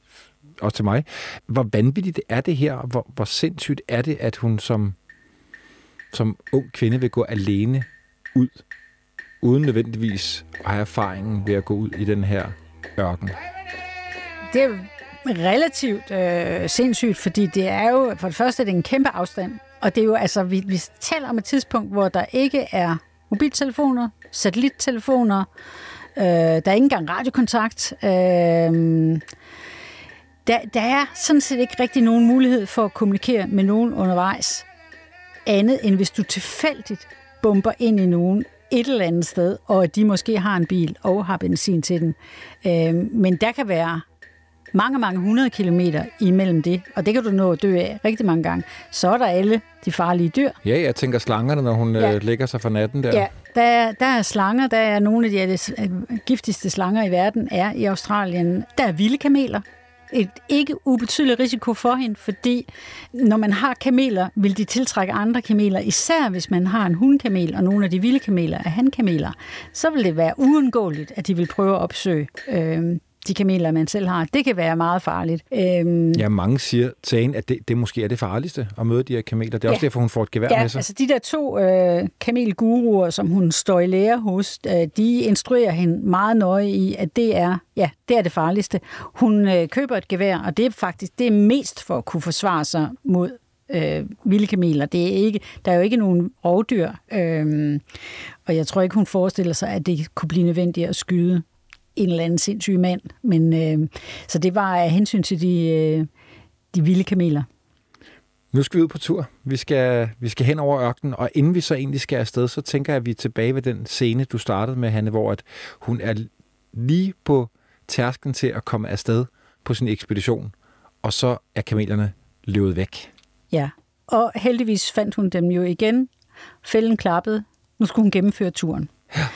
også 0.60 0.76
til 0.76 0.84
mig. 0.84 1.04
Hvor 1.46 1.66
vanvittigt 1.72 2.20
er 2.28 2.40
det 2.40 2.56
her, 2.56 2.76
hvor, 2.76 3.10
hvor 3.14 3.24
sindssygt 3.24 3.82
er 3.88 4.02
det, 4.02 4.16
at 4.20 4.36
hun 4.36 4.58
som, 4.58 4.94
som 6.12 6.36
ung 6.52 6.72
kvinde 6.72 7.00
vil 7.00 7.10
gå 7.10 7.22
alene 7.22 7.84
ud, 8.36 8.48
uden 9.42 9.62
nødvendigvis 9.62 10.44
at 10.64 10.70
have 10.70 10.80
erfaringen 10.80 11.46
ved 11.46 11.54
at 11.54 11.64
gå 11.64 11.74
ud 11.74 11.90
i 11.90 12.04
den 12.04 12.24
her 12.24 12.46
ørken? 12.98 13.30
Det 14.52 14.62
er 14.62 14.78
relativt 15.26 16.10
øh, 16.10 16.68
sindssygt, 16.68 17.16
fordi 17.16 17.46
det 17.46 17.68
er 17.68 17.90
jo, 17.90 18.14
for 18.16 18.28
det 18.28 18.36
første 18.36 18.62
er 18.62 18.64
det 18.64 18.74
en 18.74 18.82
kæmpe 18.82 19.08
afstand 19.08 19.58
og 19.80 19.94
det 19.94 20.00
er 20.00 20.04
jo 20.04 20.14
altså, 20.14 20.42
vi, 20.42 20.62
vi 20.66 20.80
taler 21.00 21.28
om 21.28 21.38
et 21.38 21.44
tidspunkt, 21.44 21.92
hvor 21.92 22.08
der 22.08 22.24
ikke 22.32 22.66
er 22.72 22.96
mobiltelefoner, 23.30 24.08
satellittelefoner, 24.32 25.44
øh, 26.16 26.24
der 26.24 26.62
er 26.64 26.72
ikke 26.72 26.84
engang 26.84 27.10
radiokontakt. 27.10 27.94
Øh, 28.02 28.10
der, 30.46 30.58
der 30.74 30.80
er 30.80 31.04
sådan 31.14 31.40
set 31.40 31.58
ikke 31.58 31.76
rigtig 31.80 32.02
nogen 32.02 32.26
mulighed 32.26 32.66
for 32.66 32.84
at 32.84 32.94
kommunikere 32.94 33.46
med 33.46 33.64
nogen 33.64 33.94
undervejs, 33.94 34.64
andet 35.46 35.80
end 35.82 35.94
hvis 35.94 36.10
du 36.10 36.22
tilfældigt 36.22 37.08
bomber 37.42 37.72
ind 37.78 38.00
i 38.00 38.06
nogen 38.06 38.44
et 38.70 38.88
eller 38.88 39.04
andet 39.04 39.26
sted, 39.26 39.56
og 39.66 39.94
de 39.94 40.04
måske 40.04 40.38
har 40.38 40.56
en 40.56 40.66
bil 40.66 40.96
og 41.02 41.26
har 41.26 41.36
benzin 41.36 41.82
til 41.82 42.00
den. 42.00 42.14
Øh, 42.66 42.94
men 43.12 43.36
der 43.36 43.52
kan 43.52 43.68
være 43.68 44.00
mange, 44.78 44.98
mange 44.98 45.20
hundrede 45.20 45.50
kilometer 45.50 46.04
imellem 46.20 46.62
det, 46.62 46.82
og 46.96 47.06
det 47.06 47.14
kan 47.14 47.22
du 47.24 47.30
nå 47.30 47.52
at 47.52 47.62
dø 47.62 47.76
af 47.76 48.00
rigtig 48.04 48.26
mange 48.26 48.42
gange. 48.42 48.64
Så 48.90 49.10
er 49.10 49.18
der 49.18 49.26
alle 49.26 49.60
de 49.84 49.92
farlige 49.92 50.28
dyr. 50.28 50.50
Ja, 50.64 50.80
jeg 50.80 50.94
tænker 50.94 51.18
slangerne, 51.18 51.62
når 51.62 51.72
hun 51.72 51.96
ja. 51.96 52.14
øh, 52.14 52.22
lægger 52.22 52.46
sig 52.46 52.60
for 52.60 52.68
natten 52.68 53.02
der. 53.02 53.12
Ja, 53.12 53.26
der, 53.54 53.92
der 53.92 54.06
er 54.06 54.22
slanger, 54.22 54.66
der 54.66 54.76
er 54.76 54.98
nogle 54.98 55.26
af 55.26 55.32
de, 55.32 55.56
de 55.56 55.82
øh, 55.82 56.18
giftigste 56.26 56.70
slanger 56.70 57.04
i 57.04 57.10
verden, 57.10 57.48
er 57.50 57.72
i 57.72 57.84
Australien. 57.84 58.64
Der 58.78 58.84
er 58.84 58.92
vilde 58.92 59.18
kameler. 59.18 59.60
Et 60.12 60.30
ikke 60.48 60.86
ubetydeligt 60.86 61.40
risiko 61.40 61.74
for 61.74 61.94
hende, 61.94 62.16
fordi 62.16 62.68
når 63.12 63.36
man 63.36 63.52
har 63.52 63.74
kameler, 63.74 64.28
vil 64.34 64.56
de 64.56 64.64
tiltrække 64.64 65.12
andre 65.12 65.42
kameler, 65.42 65.80
især 65.80 66.30
hvis 66.30 66.50
man 66.50 66.66
har 66.66 66.86
en 66.86 66.94
hundkamel, 66.94 67.54
og 67.56 67.64
nogle 67.64 67.84
af 67.84 67.90
de 67.90 68.00
vilde 68.00 68.18
kameler 68.18 68.58
er 68.64 68.68
handkameler, 68.68 69.32
så 69.72 69.90
vil 69.90 70.04
det 70.04 70.16
være 70.16 70.32
uundgåeligt, 70.36 71.12
at 71.16 71.26
de 71.26 71.36
vil 71.36 71.46
prøve 71.46 71.74
at 71.76 71.80
opsøge 71.80 72.28
øh, 72.48 72.98
de 73.28 73.34
kameler, 73.34 73.70
man 73.70 73.86
selv 73.86 74.08
har. 74.08 74.26
Det 74.32 74.44
kan 74.44 74.56
være 74.56 74.76
meget 74.76 75.02
farligt. 75.02 75.44
Øhm, 75.52 76.12
ja, 76.12 76.28
mange 76.28 76.58
siger 76.58 76.90
til 77.02 77.24
en, 77.24 77.34
at 77.34 77.48
det, 77.48 77.58
det 77.68 77.78
måske 77.78 78.04
er 78.04 78.08
det 78.08 78.18
farligste 78.18 78.68
at 78.78 78.86
møde 78.86 79.02
de 79.02 79.14
her 79.14 79.22
kameler. 79.22 79.50
Det 79.50 79.64
er 79.64 79.68
ja. 79.68 79.72
også 79.72 79.86
derfor, 79.86 80.00
hun 80.00 80.08
får 80.08 80.22
et 80.22 80.30
gevær 80.30 80.48
ja, 80.50 80.62
med 80.62 80.68
sig. 80.68 80.78
altså 80.78 80.92
de 80.98 81.08
der 81.08 81.18
to 81.18 81.58
øh, 81.58 82.08
kamelguruer, 82.20 83.10
som 83.10 83.26
hun 83.26 83.52
står 83.52 83.80
i 83.80 83.86
lære 83.86 84.18
hos, 84.18 84.58
øh, 84.66 84.88
de 84.96 85.20
instruerer 85.20 85.70
hende 85.70 86.06
meget 86.06 86.36
nøje 86.36 86.68
i, 86.70 86.94
at 86.98 87.16
det 87.16 87.36
er, 87.36 87.58
ja, 87.76 87.90
det 88.08 88.18
er 88.18 88.22
det 88.22 88.32
farligste. 88.32 88.80
Hun 89.00 89.48
øh, 89.48 89.68
køber 89.68 89.96
et 89.96 90.08
gevær, 90.08 90.38
og 90.38 90.56
det 90.56 90.66
er 90.66 90.70
faktisk 90.70 91.18
det 91.18 91.26
er 91.26 91.30
mest 91.30 91.82
for 91.84 91.98
at 91.98 92.04
kunne 92.04 92.22
forsvare 92.22 92.64
sig 92.64 92.88
mod 93.04 93.30
øh, 93.70 94.04
vilde 94.24 94.46
kameler. 94.46 94.86
Det 94.86 95.02
er 95.02 95.16
ikke, 95.24 95.40
der 95.64 95.72
er 95.72 95.76
jo 95.76 95.82
ikke 95.82 95.96
nogen 95.96 96.30
rovdyr, 96.44 96.90
øh, 97.12 97.80
og 98.46 98.56
jeg 98.56 98.66
tror 98.66 98.82
ikke, 98.82 98.94
hun 98.94 99.06
forestiller 99.06 99.52
sig, 99.52 99.68
at 99.68 99.86
det 99.86 100.14
kunne 100.14 100.28
blive 100.28 100.44
nødvendigt 100.44 100.88
at 100.88 100.96
skyde 100.96 101.42
en 101.98 102.10
eller 102.10 102.24
anden 102.24 102.38
sindssyg 102.38 102.78
mand. 102.78 103.00
Men, 103.22 103.52
øh, 103.52 103.88
så 104.28 104.38
det 104.38 104.54
var 104.54 104.76
af 104.76 104.90
hensyn 104.90 105.22
til 105.22 105.40
de, 105.40 105.68
øh, 105.68 106.06
de 106.74 106.82
vilde 106.82 107.04
kameler. 107.04 107.42
Nu 108.52 108.62
skal 108.62 108.78
vi 108.78 108.82
ud 108.82 108.88
på 108.88 108.98
tur. 108.98 109.28
Vi 109.44 109.56
skal, 109.56 110.08
vi 110.20 110.28
skal 110.28 110.46
hen 110.46 110.58
over 110.58 110.80
ørkenen, 110.80 111.14
og 111.18 111.30
inden 111.34 111.54
vi 111.54 111.60
så 111.60 111.74
egentlig 111.74 112.00
skal 112.00 112.16
afsted, 112.16 112.48
så 112.48 112.60
tænker 112.60 112.92
jeg, 112.92 112.96
at 112.96 113.06
vi 113.06 113.10
er 113.10 113.14
tilbage 113.14 113.54
ved 113.54 113.62
den 113.62 113.86
scene, 113.86 114.24
du 114.24 114.38
startede 114.38 114.78
med, 114.78 114.90
Hanne, 114.90 115.10
hvor 115.10 115.32
at 115.32 115.42
hun 115.80 116.00
er 116.00 116.14
lige 116.72 117.14
på 117.24 117.48
tærsken 117.88 118.32
til 118.32 118.46
at 118.46 118.64
komme 118.64 118.88
afsted 118.88 119.24
på 119.64 119.74
sin 119.74 119.88
ekspedition, 119.88 120.54
og 121.02 121.12
så 121.12 121.36
er 121.54 121.62
kamelerne 121.62 122.12
løbet 122.44 122.76
væk. 122.76 123.12
Ja, 123.52 123.70
og 124.06 124.32
heldigvis 124.34 124.92
fandt 124.92 125.14
hun 125.14 125.28
dem 125.28 125.44
jo 125.44 125.62
igen. 125.62 126.08
Fælden 126.64 126.96
klappede. 126.96 127.44
Nu 127.78 127.86
skulle 127.86 128.04
hun 128.04 128.10
gennemføre 128.10 128.50
turen. 128.50 128.90
Ja. 129.16 129.26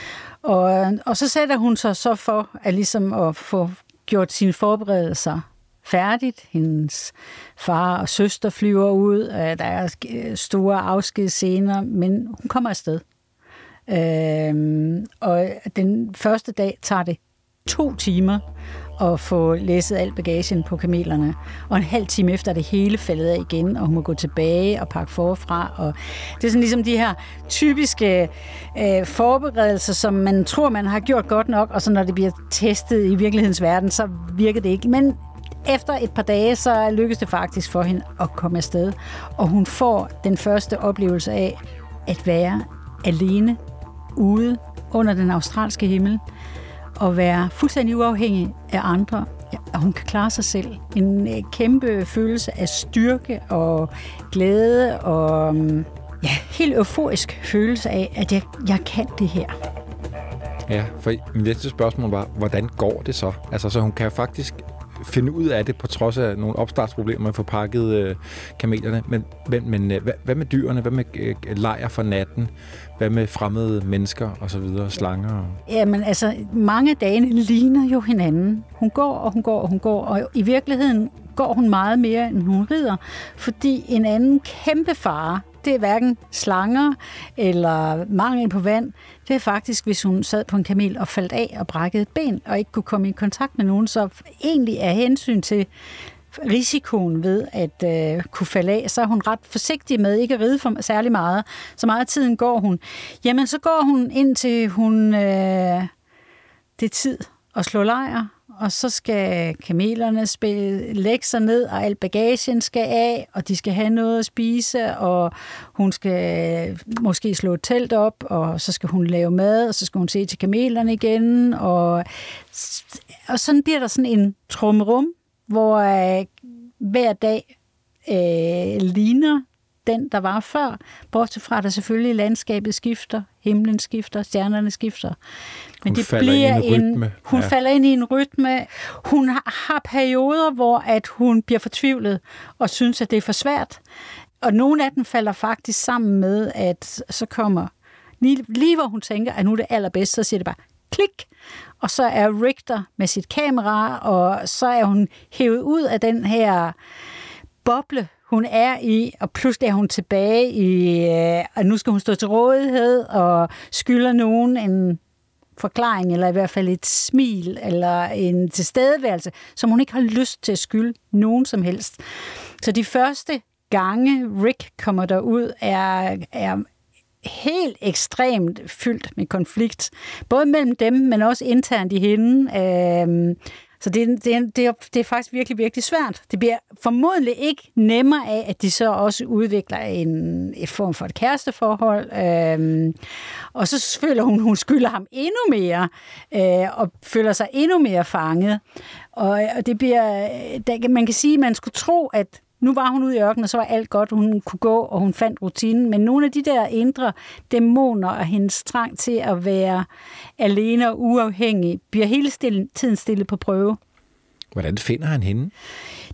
Og, 0.43 0.71
øh, 0.71 0.91
og 1.05 1.17
så 1.17 1.29
sætter 1.29 1.57
hun 1.57 1.77
sig 1.77 1.95
så 1.95 2.15
for 2.15 2.49
at, 2.63 2.73
ligesom 2.73 3.13
at 3.13 3.35
få 3.35 3.69
gjort 4.05 4.31
sine 4.31 4.53
forberedelser 4.53 5.41
færdigt. 5.83 6.47
Hendes 6.51 7.11
far 7.57 8.01
og 8.01 8.09
søster 8.09 8.49
flyver 8.49 8.91
ud. 8.91 9.23
Øh, 9.23 9.57
der 9.59 9.65
er 9.65 9.95
øh, 10.09 10.37
store 10.37 10.79
afskedsscener, 10.79 11.81
men 11.81 12.27
hun 12.27 12.47
kommer 12.49 12.69
afsted. 12.69 12.99
Øhm, 13.89 15.05
og 15.19 15.49
den 15.75 16.15
første 16.15 16.51
dag 16.51 16.77
tager 16.81 17.03
det 17.03 17.17
to 17.67 17.95
timer 17.95 18.39
at 19.01 19.19
få 19.19 19.55
læsset 19.55 19.95
al 19.95 20.11
bagagen 20.15 20.63
på 20.63 20.77
kamelerne. 20.77 21.33
Og 21.69 21.77
en 21.77 21.83
halv 21.83 22.07
time 22.07 22.31
efter 22.31 22.51
er 22.51 22.55
det 22.55 22.65
hele 22.65 22.97
faldet 22.97 23.25
af 23.25 23.37
igen, 23.39 23.77
og 23.77 23.85
hun 23.85 23.95
må 23.95 24.01
gå 24.01 24.13
tilbage 24.13 24.81
og 24.81 24.89
pakke 24.89 25.11
forfra. 25.11 25.71
Og 25.77 25.93
det 26.35 26.43
er 26.43 26.51
sådan 26.51 26.61
ligesom 26.61 26.83
de 26.83 26.97
her 26.97 27.13
typiske 27.49 28.29
øh, 28.77 29.05
forberedelser, 29.05 29.93
som 29.93 30.13
man 30.13 30.45
tror, 30.45 30.69
man 30.69 30.85
har 30.85 30.99
gjort 30.99 31.27
godt 31.27 31.49
nok, 31.49 31.69
og 31.71 31.81
så 31.81 31.91
når 31.91 32.03
det 32.03 32.15
bliver 32.15 32.31
testet 32.51 33.05
i 33.05 33.15
virkelighedens 33.15 33.61
verden, 33.61 33.91
så 33.91 34.09
virker 34.33 34.61
det 34.61 34.69
ikke. 34.69 34.87
Men 34.87 35.17
efter 35.69 35.93
et 35.93 36.11
par 36.11 36.21
dage, 36.21 36.55
så 36.55 36.89
lykkes 36.91 37.17
det 37.17 37.29
faktisk 37.29 37.71
for 37.71 37.81
hende 37.81 38.01
at 38.19 38.35
komme 38.35 38.57
afsted. 38.57 38.93
Og 39.37 39.47
hun 39.47 39.65
får 39.65 40.09
den 40.23 40.37
første 40.37 40.79
oplevelse 40.79 41.31
af 41.31 41.57
at 42.07 42.27
være 42.27 42.63
alene 43.05 43.57
ude 44.15 44.57
under 44.91 45.13
den 45.13 45.31
australske 45.31 45.87
himmel 45.87 46.19
at 47.01 47.17
være 47.17 47.49
fuldstændig 47.51 47.97
uafhængig 47.97 48.53
af 48.71 48.79
andre, 48.83 49.25
at 49.73 49.79
hun 49.79 49.93
kan 49.93 50.05
klare 50.05 50.29
sig 50.29 50.43
selv. 50.43 50.75
En 50.95 51.27
øh, 51.27 51.43
kæmpe 51.51 52.05
følelse 52.05 52.59
af 52.59 52.69
styrke 52.69 53.41
og 53.49 53.89
glæde 54.31 54.99
og 54.99 55.55
mm, 55.55 55.85
ja, 56.23 56.29
helt 56.49 56.75
euforisk 56.75 57.39
følelse 57.43 57.89
af, 57.89 58.13
at 58.15 58.31
jeg, 58.31 58.41
jeg 58.67 58.79
kan 58.85 59.07
det 59.19 59.27
her. 59.27 59.45
Ja, 60.69 60.85
for 60.99 61.13
min 61.35 61.43
næste 61.43 61.69
spørgsmål 61.69 62.11
var, 62.11 62.27
hvordan 62.37 62.69
går 62.77 63.01
det 63.05 63.15
så? 63.15 63.31
Altså, 63.51 63.69
så 63.69 63.79
hun 63.79 63.91
kan 63.91 64.11
faktisk 64.11 64.53
finde 65.03 65.31
ud 65.31 65.47
af 65.47 65.65
det, 65.65 65.75
på 65.75 65.87
trods 65.87 66.17
af 66.17 66.37
nogle 66.37 66.55
opstartsproblemer 66.55 67.21
med 67.21 67.29
at 67.29 67.35
få 67.35 67.43
pakket 67.43 67.93
øh, 67.93 68.15
kamelerne. 68.59 69.01
Men, 69.07 69.25
men, 69.49 69.69
men 69.69 69.91
øh, 69.91 70.03
hvad, 70.03 70.13
hvad 70.23 70.35
med 70.35 70.45
dyrene? 70.45 70.81
Hvad 70.81 70.91
med 70.91 71.03
øh, 71.13 71.35
lejer 71.55 71.87
for 71.87 72.03
natten? 72.03 72.49
Hvad 72.97 73.09
med 73.09 73.27
fremmede 73.27 73.81
mennesker 73.85 74.29
og 74.41 74.51
så 74.51 74.59
videre, 74.59 74.89
slanger? 74.89 75.45
Jamen 75.69 76.03
altså, 76.03 76.33
mange 76.53 76.95
dage 76.95 77.19
ligner 77.29 77.87
jo 77.87 77.99
hinanden. 77.99 78.63
Hun 78.71 78.89
går, 78.89 79.13
og 79.13 79.33
hun 79.33 79.41
går, 79.41 79.61
og 79.61 79.69
hun 79.69 79.79
går, 79.79 80.05
og 80.05 80.29
i 80.33 80.41
virkeligheden 80.41 81.09
går 81.35 81.53
hun 81.53 81.69
meget 81.69 81.99
mere, 81.99 82.27
end 82.27 82.41
hun 82.41 82.67
rider, 82.71 82.95
fordi 83.35 83.85
en 83.87 84.05
anden 84.05 84.39
kæmpe 84.39 84.95
fare, 84.95 85.39
det 85.65 85.75
er 85.75 85.79
hverken 85.79 86.17
slanger 86.31 86.93
eller 87.37 88.05
mangel 88.09 88.49
på 88.49 88.59
vand. 88.59 88.93
Det 89.27 89.35
er 89.35 89.39
faktisk, 89.39 89.85
hvis 89.85 90.03
hun 90.03 90.23
sad 90.23 90.45
på 90.45 90.57
en 90.57 90.63
kamel 90.63 90.97
og 90.97 91.07
faldt 91.07 91.33
af 91.33 91.55
og 91.59 91.67
brækkede 91.67 92.01
et 92.01 92.07
ben, 92.07 92.41
og 92.45 92.59
ikke 92.59 92.71
kunne 92.71 92.83
komme 92.83 93.09
i 93.09 93.11
kontakt 93.11 93.57
med 93.57 93.65
nogen. 93.65 93.87
Så 93.87 94.09
egentlig 94.43 94.77
er 94.77 94.91
hensyn 94.91 95.41
til 95.41 95.67
risikoen 96.51 97.23
ved 97.23 97.47
at 97.51 97.83
øh, 97.85 98.23
kunne 98.23 98.47
falde 98.47 98.71
af, 98.71 98.91
så 98.91 99.01
er 99.01 99.05
hun 99.05 99.21
ret 99.27 99.39
forsigtig 99.43 100.01
med 100.01 100.17
ikke 100.17 100.33
at 100.33 100.39
ride 100.39 100.59
for 100.59 100.81
særlig 100.81 101.11
meget. 101.11 101.45
Så 101.75 101.85
meget 101.85 101.99
af 101.99 102.07
tiden 102.07 102.37
går 102.37 102.59
hun. 102.59 102.79
Jamen, 103.25 103.47
så 103.47 103.59
går 103.59 103.83
hun 103.83 104.11
indtil 104.11 104.67
hun... 104.67 105.13
Øh, 105.13 105.83
det 106.79 106.85
er 106.85 106.89
tid 106.89 107.17
at 107.55 107.65
slå 107.65 107.83
lejr, 107.83 108.25
og 108.59 108.71
så 108.71 108.89
skal 108.89 109.55
kamelerne 109.55 110.27
spille, 110.27 110.93
lægge 110.93 111.25
sig 111.25 111.39
ned, 111.39 111.63
og 111.63 111.83
al 111.83 111.95
bagagen 111.95 112.61
skal 112.61 112.85
af, 112.87 113.27
og 113.33 113.47
de 113.47 113.55
skal 113.55 113.73
have 113.73 113.89
noget 113.89 114.19
at 114.19 114.25
spise, 114.25 114.97
og 114.97 115.31
hun 115.73 115.91
skal 115.91 116.79
måske 117.01 117.35
slå 117.35 117.53
et 117.53 117.59
telt 117.63 117.93
op, 117.93 118.23
og 118.25 118.61
så 118.61 118.71
skal 118.71 118.89
hun 118.89 119.07
lave 119.07 119.31
mad, 119.31 119.67
og 119.67 119.75
så 119.75 119.85
skal 119.85 119.99
hun 119.99 120.07
se 120.07 120.25
til 120.25 120.37
kamelerne 120.37 120.93
igen, 120.93 121.53
og, 121.53 122.03
og 123.27 123.39
sådan 123.39 123.63
bliver 123.63 123.79
der 123.79 123.87
sådan 123.87 124.19
en 124.19 124.35
trumrum, 124.49 125.07
hvor 125.47 125.77
øh, 125.77 126.25
hver 126.79 127.13
dag 127.13 127.57
øh, 128.09 128.81
ligner 128.81 129.41
den, 129.87 130.09
der 130.09 130.17
var 130.17 130.39
før, 130.39 130.77
bortset 131.11 131.43
fra, 131.43 131.57
at 131.57 131.63
der 131.63 131.69
selvfølgelig 131.69 132.15
landskabet 132.15 132.75
skifter, 132.75 133.21
himlen 133.39 133.79
skifter, 133.79 134.23
stjernerne 134.23 134.71
skifter. 134.71 135.13
Men 135.83 135.95
hun 135.95 135.95
det 135.95 136.19
bliver 136.19 136.55
en, 136.55 136.73
rytme. 136.73 137.11
hun 137.23 137.39
ja. 137.39 137.47
falder 137.47 137.69
ind 137.69 137.85
i 137.85 137.93
en 137.93 138.03
rytme. 138.05 138.67
Hun 139.05 139.29
har 139.29 139.81
perioder, 139.85 140.51
hvor 140.51 140.77
at 140.77 141.07
hun 141.07 141.41
bliver 141.41 141.59
fortvivlet 141.59 142.19
og 142.59 142.69
synes, 142.69 143.01
at 143.01 143.11
det 143.11 143.17
er 143.17 143.21
for 143.21 143.31
svært. 143.31 143.79
Og 144.41 144.53
nogle 144.53 144.85
af 144.85 144.91
dem 144.91 145.05
falder 145.05 145.31
faktisk 145.31 145.79
sammen 145.79 146.19
med, 146.19 146.51
at 146.55 147.03
så 147.09 147.25
kommer, 147.25 147.67
lige, 148.19 148.45
lige 148.47 148.75
hvor 148.75 148.87
hun 148.87 149.01
tænker, 149.01 149.33
at 149.33 149.45
nu 149.45 149.51
er 149.51 149.55
det 149.55 149.65
allerbedste, 149.69 150.15
så 150.15 150.23
siger 150.23 150.37
det 150.37 150.45
bare 150.45 150.55
klik, 150.91 151.27
og 151.81 151.89
så 151.89 152.03
er 152.03 152.41
Richter 152.43 152.83
med 152.97 153.07
sit 153.07 153.29
kamera, 153.29 153.97
og 153.97 154.49
så 154.49 154.67
er 154.67 154.83
hun 154.83 155.07
hævet 155.31 155.61
ud 155.61 155.83
af 155.83 155.99
den 155.99 156.25
her 156.25 156.71
boble, 157.63 158.07
hun 158.29 158.45
er 158.45 158.77
i, 158.81 159.13
og 159.19 159.31
pludselig 159.31 159.67
er 159.67 159.73
hun 159.73 159.87
tilbage 159.87 160.51
i, 160.51 161.03
øh, 161.09 161.45
og 161.55 161.65
nu 161.65 161.77
skal 161.77 161.91
hun 161.91 161.99
stå 161.99 162.15
til 162.15 162.27
rådighed 162.27 163.03
og 163.03 163.49
skylder 163.71 164.13
nogen 164.13 164.57
en 164.57 164.99
forklaring, 165.57 166.13
eller 166.13 166.27
i 166.27 166.31
hvert 166.31 166.49
fald 166.49 166.69
et 166.69 166.85
smil, 166.85 167.59
eller 167.61 168.03
en 168.03 168.49
tilstedeværelse, 168.49 169.31
som 169.55 169.69
hun 169.69 169.79
ikke 169.79 169.93
har 169.93 170.01
lyst 170.01 170.43
til 170.43 170.51
at 170.51 170.59
skylde 170.59 170.93
nogen 171.11 171.45
som 171.45 171.61
helst. 171.61 171.99
Så 172.63 172.71
de 172.71 172.83
første 172.83 173.41
gange 173.69 174.29
Rick 174.43 174.69
kommer 174.77 175.05
derud, 175.05 175.53
er, 175.61 176.17
er 176.31 176.57
helt 177.25 177.77
ekstremt 177.81 178.61
fyldt 178.67 179.17
med 179.17 179.25
konflikt. 179.25 179.91
Både 180.29 180.45
mellem 180.45 180.75
dem, 180.75 180.93
men 180.93 181.21
også 181.21 181.45
internt 181.45 181.93
i 181.93 181.99
hende. 181.99 182.51
Øh, 182.57 183.35
så 183.83 183.89
det, 183.89 184.07
det, 184.23 184.55
det, 184.55 184.65
er, 184.65 184.71
det 184.93 184.99
er 184.99 185.03
faktisk 185.03 185.33
virkelig, 185.33 185.57
virkelig 185.57 185.83
svært. 185.83 186.21
Det 186.31 186.39
bliver 186.39 186.57
formodentlig 186.83 187.33
ikke 187.37 187.71
nemmere 187.75 188.27
af, 188.27 188.45
at 188.49 188.61
de 188.61 188.71
så 188.71 188.91
også 188.91 189.25
udvikler 189.25 189.77
en, 189.77 190.53
et 190.57 190.69
form 190.69 190.93
for 190.93 191.05
et 191.05 191.13
kæresteforhold. 191.13 192.13
Øhm, 192.13 192.93
og 193.53 193.67
så 193.67 193.99
føler 194.01 194.23
hun, 194.23 194.39
hun 194.39 194.55
skylder 194.55 194.89
ham 194.89 195.07
endnu 195.11 195.39
mere, 195.49 195.89
øh, 196.33 196.79
og 196.79 196.91
føler 197.03 197.33
sig 197.33 197.47
endnu 197.53 197.79
mere 197.79 198.05
fanget. 198.05 198.59
Og, 199.11 199.41
og 199.57 199.65
det 199.65 199.77
bliver, 199.77 200.27
der, 200.67 200.89
man 200.89 201.05
kan 201.05 201.13
sige, 201.13 201.33
at 201.33 201.39
man 201.39 201.55
skulle 201.55 201.73
tro, 201.73 202.07
at 202.07 202.41
nu 202.63 202.73
var 202.73 202.89
hun 202.89 203.03
ude 203.03 203.15
i 203.15 203.19
ørkenen, 203.19 203.43
og 203.43 203.49
så 203.49 203.57
var 203.57 203.65
alt 203.65 203.89
godt, 203.89 204.09
hun 204.09 204.41
kunne 204.41 204.59
gå, 204.59 204.79
og 204.79 204.99
hun 204.99 205.13
fandt 205.13 205.41
rutinen. 205.41 205.89
Men 205.89 206.01
nogle 206.01 206.25
af 206.25 206.31
de 206.31 206.43
der 206.43 206.67
indre 206.67 207.13
dæmoner 207.51 208.09
og 208.09 208.25
hendes 208.25 208.63
trang 208.63 208.99
til 208.99 209.21
at 209.23 209.45
være 209.45 209.85
alene 210.37 210.89
og 210.89 211.01
uafhængig, 211.01 211.81
bliver 211.91 212.05
hele 212.05 212.31
tiden 212.75 212.95
stillet 212.95 213.27
på 213.27 213.35
prøve. 213.35 213.77
Hvordan 214.53 214.77
finder 214.77 215.07
han 215.07 215.23
hende? 215.23 215.49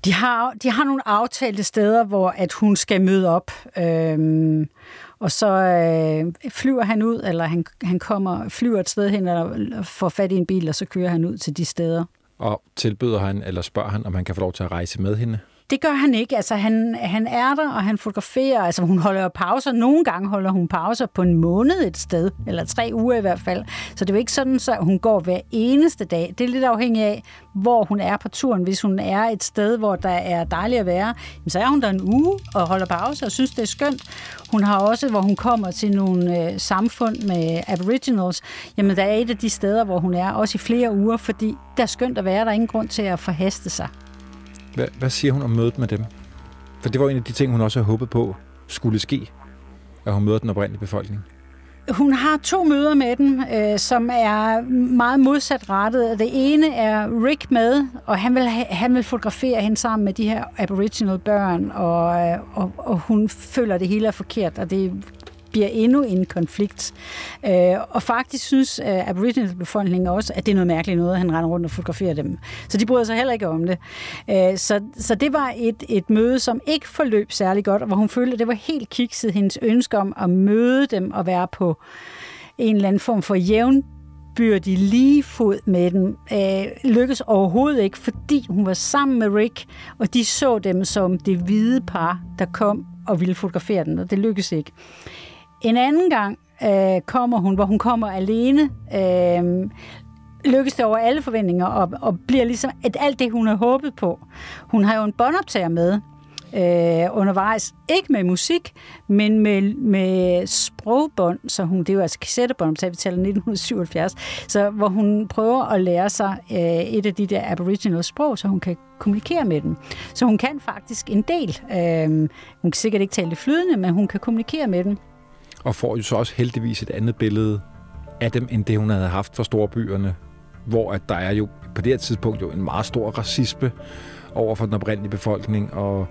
De 0.06 0.14
har, 0.14 0.54
de 0.64 0.72
har 0.72 0.84
nogle 0.84 1.08
aftalte 1.08 1.64
steder, 1.64 2.04
hvor 2.04 2.30
at 2.30 2.54
hun 2.54 2.76
skal 2.76 3.02
møde 3.02 3.30
op. 3.30 3.52
Øhm, 3.78 4.70
og 5.20 5.32
så 5.32 5.48
øh, 5.48 6.52
flyver 6.52 6.84
han 6.84 7.02
ud, 7.02 7.22
eller 7.24 7.46
han, 7.46 7.66
han 7.84 8.00
kommer, 8.00 8.50
flyver 8.50 8.80
et 8.80 8.90
sted 8.90 9.10
hen, 9.10 9.28
eller 9.28 9.82
får 9.82 10.10
fat 10.10 10.32
i 10.32 10.36
en 10.36 10.46
bil, 10.46 10.70
og 10.70 10.76
så 10.76 10.86
kører 10.86 11.10
han 11.10 11.26
ud 11.26 11.38
til 11.38 11.58
de 11.58 11.66
steder. 11.66 12.06
Og 12.38 12.62
tilbyder 12.76 13.20
han, 13.20 13.44
eller 13.44 13.62
spørger 13.62 13.90
han, 13.90 14.06
om 14.06 14.16
han 14.16 14.26
kan 14.26 14.36
få 14.36 14.42
lov 14.42 14.54
til 14.54 14.64
at 14.64 14.72
rejse 14.72 15.02
med 15.02 15.16
hende? 15.16 15.40
Det 15.70 15.82
gør 15.82 15.92
han 15.92 16.14
ikke. 16.14 16.36
Altså, 16.36 16.56
han, 16.56 16.96
han 17.02 17.28
er 17.28 17.56
der, 17.56 17.70
og 17.70 17.84
han 17.84 17.98
fotograferer. 17.98 18.62
Altså, 18.62 18.82
hun 18.82 18.98
holder 18.98 19.28
pauser. 19.28 19.72
Nogle 19.72 20.04
gange 20.04 20.30
holder 20.30 20.52
hun 20.52 20.68
pauser 20.68 21.06
på 21.06 21.22
en 21.22 21.34
måned 21.34 21.88
et 21.88 21.98
sted, 21.98 22.32
eller 22.48 22.66
tre 22.66 22.92
uger 22.94 23.16
i 23.16 23.22
hvert 23.22 23.40
fald. 23.40 23.64
Så 23.96 24.06
det 24.06 24.10
er 24.10 24.14
jo 24.14 24.20
ikke 24.20 24.32
sådan, 24.32 24.56
at 24.56 24.78
hun 24.82 25.00
går 25.00 25.20
hver 25.20 25.40
eneste 25.52 26.06
dag. 26.06 26.34
Det 26.38 26.44
er 26.44 26.48
lidt 26.48 26.64
afhængigt 26.64 27.06
af, 27.06 27.24
hvor 27.56 27.84
hun 27.84 28.00
er 28.00 28.18
på 28.18 28.30
turen. 28.30 28.64
Hvis 28.64 28.82
hun 28.82 29.00
er 29.00 29.24
et 29.24 29.44
sted, 29.44 29.78
hvor 29.78 29.96
der 29.96 30.10
er 30.10 30.44
dejligt 30.44 30.80
at 30.80 30.86
være, 30.86 31.14
så 31.48 31.60
er 31.60 31.66
hun 31.66 31.82
der 31.82 31.90
en 31.90 32.02
uge 32.02 32.40
og 32.56 32.68
holder 32.68 32.86
pause 32.86 33.26
og 33.26 33.32
synes, 33.32 33.52
det 33.52 33.62
er 33.62 33.66
skønt. 33.66 34.04
Hun 34.52 34.64
har 34.64 34.80
også, 34.80 35.10
hvor 35.10 35.22
hun 35.22 35.36
kommer 35.36 35.72
til 35.72 35.92
nogle 35.92 36.52
øh, 36.52 36.60
samfund 36.60 37.16
med 37.28 37.62
aboriginals, 37.68 38.42
jamen 38.78 38.96
der 38.96 39.04
er 39.04 39.14
et 39.14 39.30
af 39.30 39.38
de 39.38 39.50
steder, 39.50 39.84
hvor 39.84 40.00
hun 40.00 40.14
er, 40.14 40.32
også 40.32 40.56
i 40.56 40.60
flere 40.60 40.96
uger, 40.96 41.18
fordi 41.18 41.56
der 41.78 41.84
er 41.84 41.88
skønt 41.88 42.18
at 42.18 42.26
være. 42.26 42.46
Der 42.46 42.52
er 42.52 42.56
ingen 42.56 42.68
grund 42.68 42.88
til 42.88 43.02
at 43.02 43.20
forhaste 43.20 43.70
sig. 43.70 43.88
Hvad, 44.80 44.88
hvad 45.00 45.10
siger 45.10 45.34
hun 45.34 45.42
om 45.42 45.50
mødet 45.50 45.80
med 45.80 45.88
dem? 45.88 46.06
For 46.82 46.90
det 46.90 47.02
var 47.02 47.10
en 47.10 47.18
af 47.18 47.24
de 47.24 47.32
ting, 47.32 47.52
hun 47.52 47.62
også 47.62 47.80
havde 47.80 47.86
håbet 47.86 48.10
på 48.10 48.36
skulle 48.68 49.00
ske, 49.00 49.32
at 50.06 50.14
hun 50.14 50.24
møder 50.24 50.40
den 50.40 50.50
oprindelige 50.50 50.80
befolkning. 50.80 51.22
Hun 51.90 52.14
har 52.14 52.38
to 52.38 52.64
møder 52.64 52.94
med 52.94 53.16
dem, 53.16 53.44
øh, 53.54 53.80
som 53.80 54.10
er 54.14 54.62
meget 54.72 55.20
modsat 55.20 55.70
rettet. 55.70 56.20
Det 56.20 56.30
ene 56.32 56.76
er 56.76 57.26
Rick 57.26 57.52
med, 57.52 57.88
og 58.06 58.20
han 58.20 58.36
vil, 58.36 58.44
han 58.70 58.96
vil 58.96 59.04
fotografere 59.04 59.62
hende 59.62 59.78
sammen 59.78 60.06
med 60.06 60.14
de 60.14 60.30
her 60.30 60.44
aboriginal 60.58 61.20
børn, 61.20 61.72
og, 61.72 62.28
øh, 62.28 62.38
og, 62.54 62.72
og 62.78 63.00
hun 63.00 63.30
føler, 63.30 63.76
at 63.76 63.82
det 63.82 63.88
hele 63.88 64.08
er 64.08 64.12
forkert, 64.12 64.60
og 64.60 64.70
det 64.70 64.94
bliver 65.52 65.68
endnu 65.68 66.04
en 66.04 66.26
konflikt. 66.26 66.94
Øh, 67.46 67.76
og 67.90 68.04
faktisk 68.04 68.46
synes 68.46 68.80
øh, 68.80 69.10
Aboriginal-befolkningen 69.10 70.08
også, 70.08 70.34
at 70.36 70.46
det 70.46 70.52
er 70.52 70.56
noget 70.56 70.68
mærkeligt 70.68 70.98
noget, 70.98 71.14
at 71.14 71.20
han 71.20 71.32
render 71.32 71.50
rundt 71.50 71.66
og 71.66 71.72
fotograferer 71.72 72.14
dem. 72.14 72.38
Så 72.70 72.78
de 72.78 72.86
bryder 72.86 73.04
sig 73.04 73.16
heller 73.16 73.34
ikke 73.34 73.48
om 73.48 73.66
det. 73.66 73.78
Øh, 74.30 74.58
så, 74.58 74.82
så 74.98 75.16
det 75.16 75.34
var 75.34 75.54
et, 75.58 75.84
et 75.90 76.10
møde, 76.10 76.40
som 76.40 76.62
ikke 76.68 76.90
forløb 76.90 77.32
særlig 77.32 77.66
godt, 77.66 77.82
og 77.82 77.88
hvor 77.88 77.98
hun 77.98 78.10
følte, 78.10 78.34
at 78.34 78.40
det 78.40 78.48
var 78.48 78.54
helt 78.54 78.90
kikset 78.90 79.34
hendes 79.34 79.60
ønske 79.62 79.98
om 79.98 80.14
at 80.22 80.30
møde 80.30 80.88
dem 80.88 81.12
og 81.12 81.26
være 81.26 81.48
på 81.52 81.78
en 82.58 82.76
eller 82.76 82.88
anden 82.88 83.00
form 83.00 83.22
for 83.22 83.36
jævn 83.36 83.84
de 84.40 84.76
lige 84.76 85.24
fod 85.24 85.60
med 85.66 85.92
dem, 85.92 86.18
øh, 86.34 86.92
lykkes 86.92 87.22
overhovedet 87.22 87.84
ikke, 87.84 87.98
fordi 87.98 88.46
hun 88.50 88.66
var 88.66 88.74
sammen 88.74 89.20
med 89.20 89.30
Rick, 89.30 89.66
og 89.98 90.14
de 90.14 90.26
så 90.26 90.60
dem 90.60 90.86
som 90.86 91.18
det 91.18 91.38
hvide 91.38 91.82
par, 91.82 92.22
der 92.40 92.46
kom 92.46 92.86
og 93.08 93.20
ville 93.20 93.36
fotografere 93.36 93.86
den, 93.86 94.00
og 94.00 94.12
det 94.12 94.20
lykkedes 94.20 94.52
ikke. 94.52 94.72
En 95.62 95.78
anden 95.78 96.10
gang 96.10 96.40
øh, 96.64 97.02
kommer 97.02 97.38
hun, 97.38 97.56
hvor 97.56 97.66
hun 97.66 97.80
kommer 97.80 98.12
alene, 98.12 98.70
øh, 98.96 99.70
lykkes 100.46 100.74
det 100.74 100.86
over 100.86 100.98
alle 100.98 101.22
forventninger, 101.22 101.66
og, 101.66 101.90
og 102.02 102.20
bliver 102.28 102.44
ligesom 102.44 102.72
at 102.84 102.98
alt 103.00 103.20
det, 103.20 103.32
hun 103.32 103.48
har 103.48 103.56
håbet 103.56 103.96
på. 103.96 104.20
Hun 104.62 104.84
har 104.84 104.96
jo 104.96 105.04
en 105.04 105.14
båndoptager 105.14 105.70
med, 105.70 106.00
øh, 106.54 107.18
undervejs. 107.18 107.74
Ikke 107.90 108.12
med 108.12 108.24
musik, 108.24 108.74
men 109.08 109.40
med, 109.40 109.74
med 109.74 110.48
sprogbånd, 110.48 111.40
så 111.48 111.64
hun, 111.64 111.80
det 111.80 111.90
er 111.90 111.94
jo 111.94 112.00
altså 112.00 112.20
kassettebånd, 112.20 112.70
vi 112.70 112.96
taler 112.96 113.18
1977, 113.18 114.16
så 114.48 114.70
hvor 114.70 114.88
hun 114.88 115.28
prøver 115.28 115.64
at 115.64 115.82
lære 115.82 116.10
sig 116.10 116.38
øh, 116.52 116.58
et 116.58 117.06
af 117.06 117.16
de 117.16 117.26
der 117.26 117.52
aboriginal 117.52 118.04
sprog, 118.04 118.38
så 118.38 118.48
hun 118.48 118.60
kan 118.60 118.78
kommunikere 119.00 119.46
med 119.46 119.62
dem. 119.62 119.76
Så 120.14 120.26
hun 120.26 120.38
kan 120.38 120.60
faktisk 120.60 121.10
en 121.10 121.22
del. 121.22 121.60
Øh, 121.72 122.10
hun 122.62 122.72
kan 122.72 122.74
sikkert 122.74 123.02
ikke 123.02 123.12
tale 123.12 123.30
det 123.30 123.38
flydende, 123.38 123.78
men 123.78 123.94
hun 123.94 124.08
kan 124.08 124.20
kommunikere 124.20 124.68
med 124.68 124.84
dem 124.84 124.98
og 125.64 125.76
får 125.76 125.98
jo 125.98 126.04
så 126.04 126.16
også 126.16 126.34
heldigvis 126.36 126.82
et 126.82 126.90
andet 126.90 127.16
billede 127.16 127.62
af 128.22 128.32
dem, 128.32 128.48
end 128.52 128.66
det 128.66 128.78
hun 128.78 128.90
havde 128.90 129.08
haft 129.08 129.36
for 129.36 129.44
storbyerne, 129.44 130.16
hvor 130.66 130.92
at 130.92 131.02
der 131.10 131.16
er 131.16 131.32
jo 131.32 131.48
på 131.76 131.82
det 131.82 131.92
her 131.94 131.98
tidspunkt 131.98 132.42
jo 132.42 132.52
en 132.52 132.64
meget 132.64 132.86
stor 132.86 133.12
racisme 133.12 133.72
over 134.36 134.56
for 134.56 134.66
den 134.66 134.74
oprindelige 134.74 135.12
befolkning, 135.12 135.74
og 135.74 136.08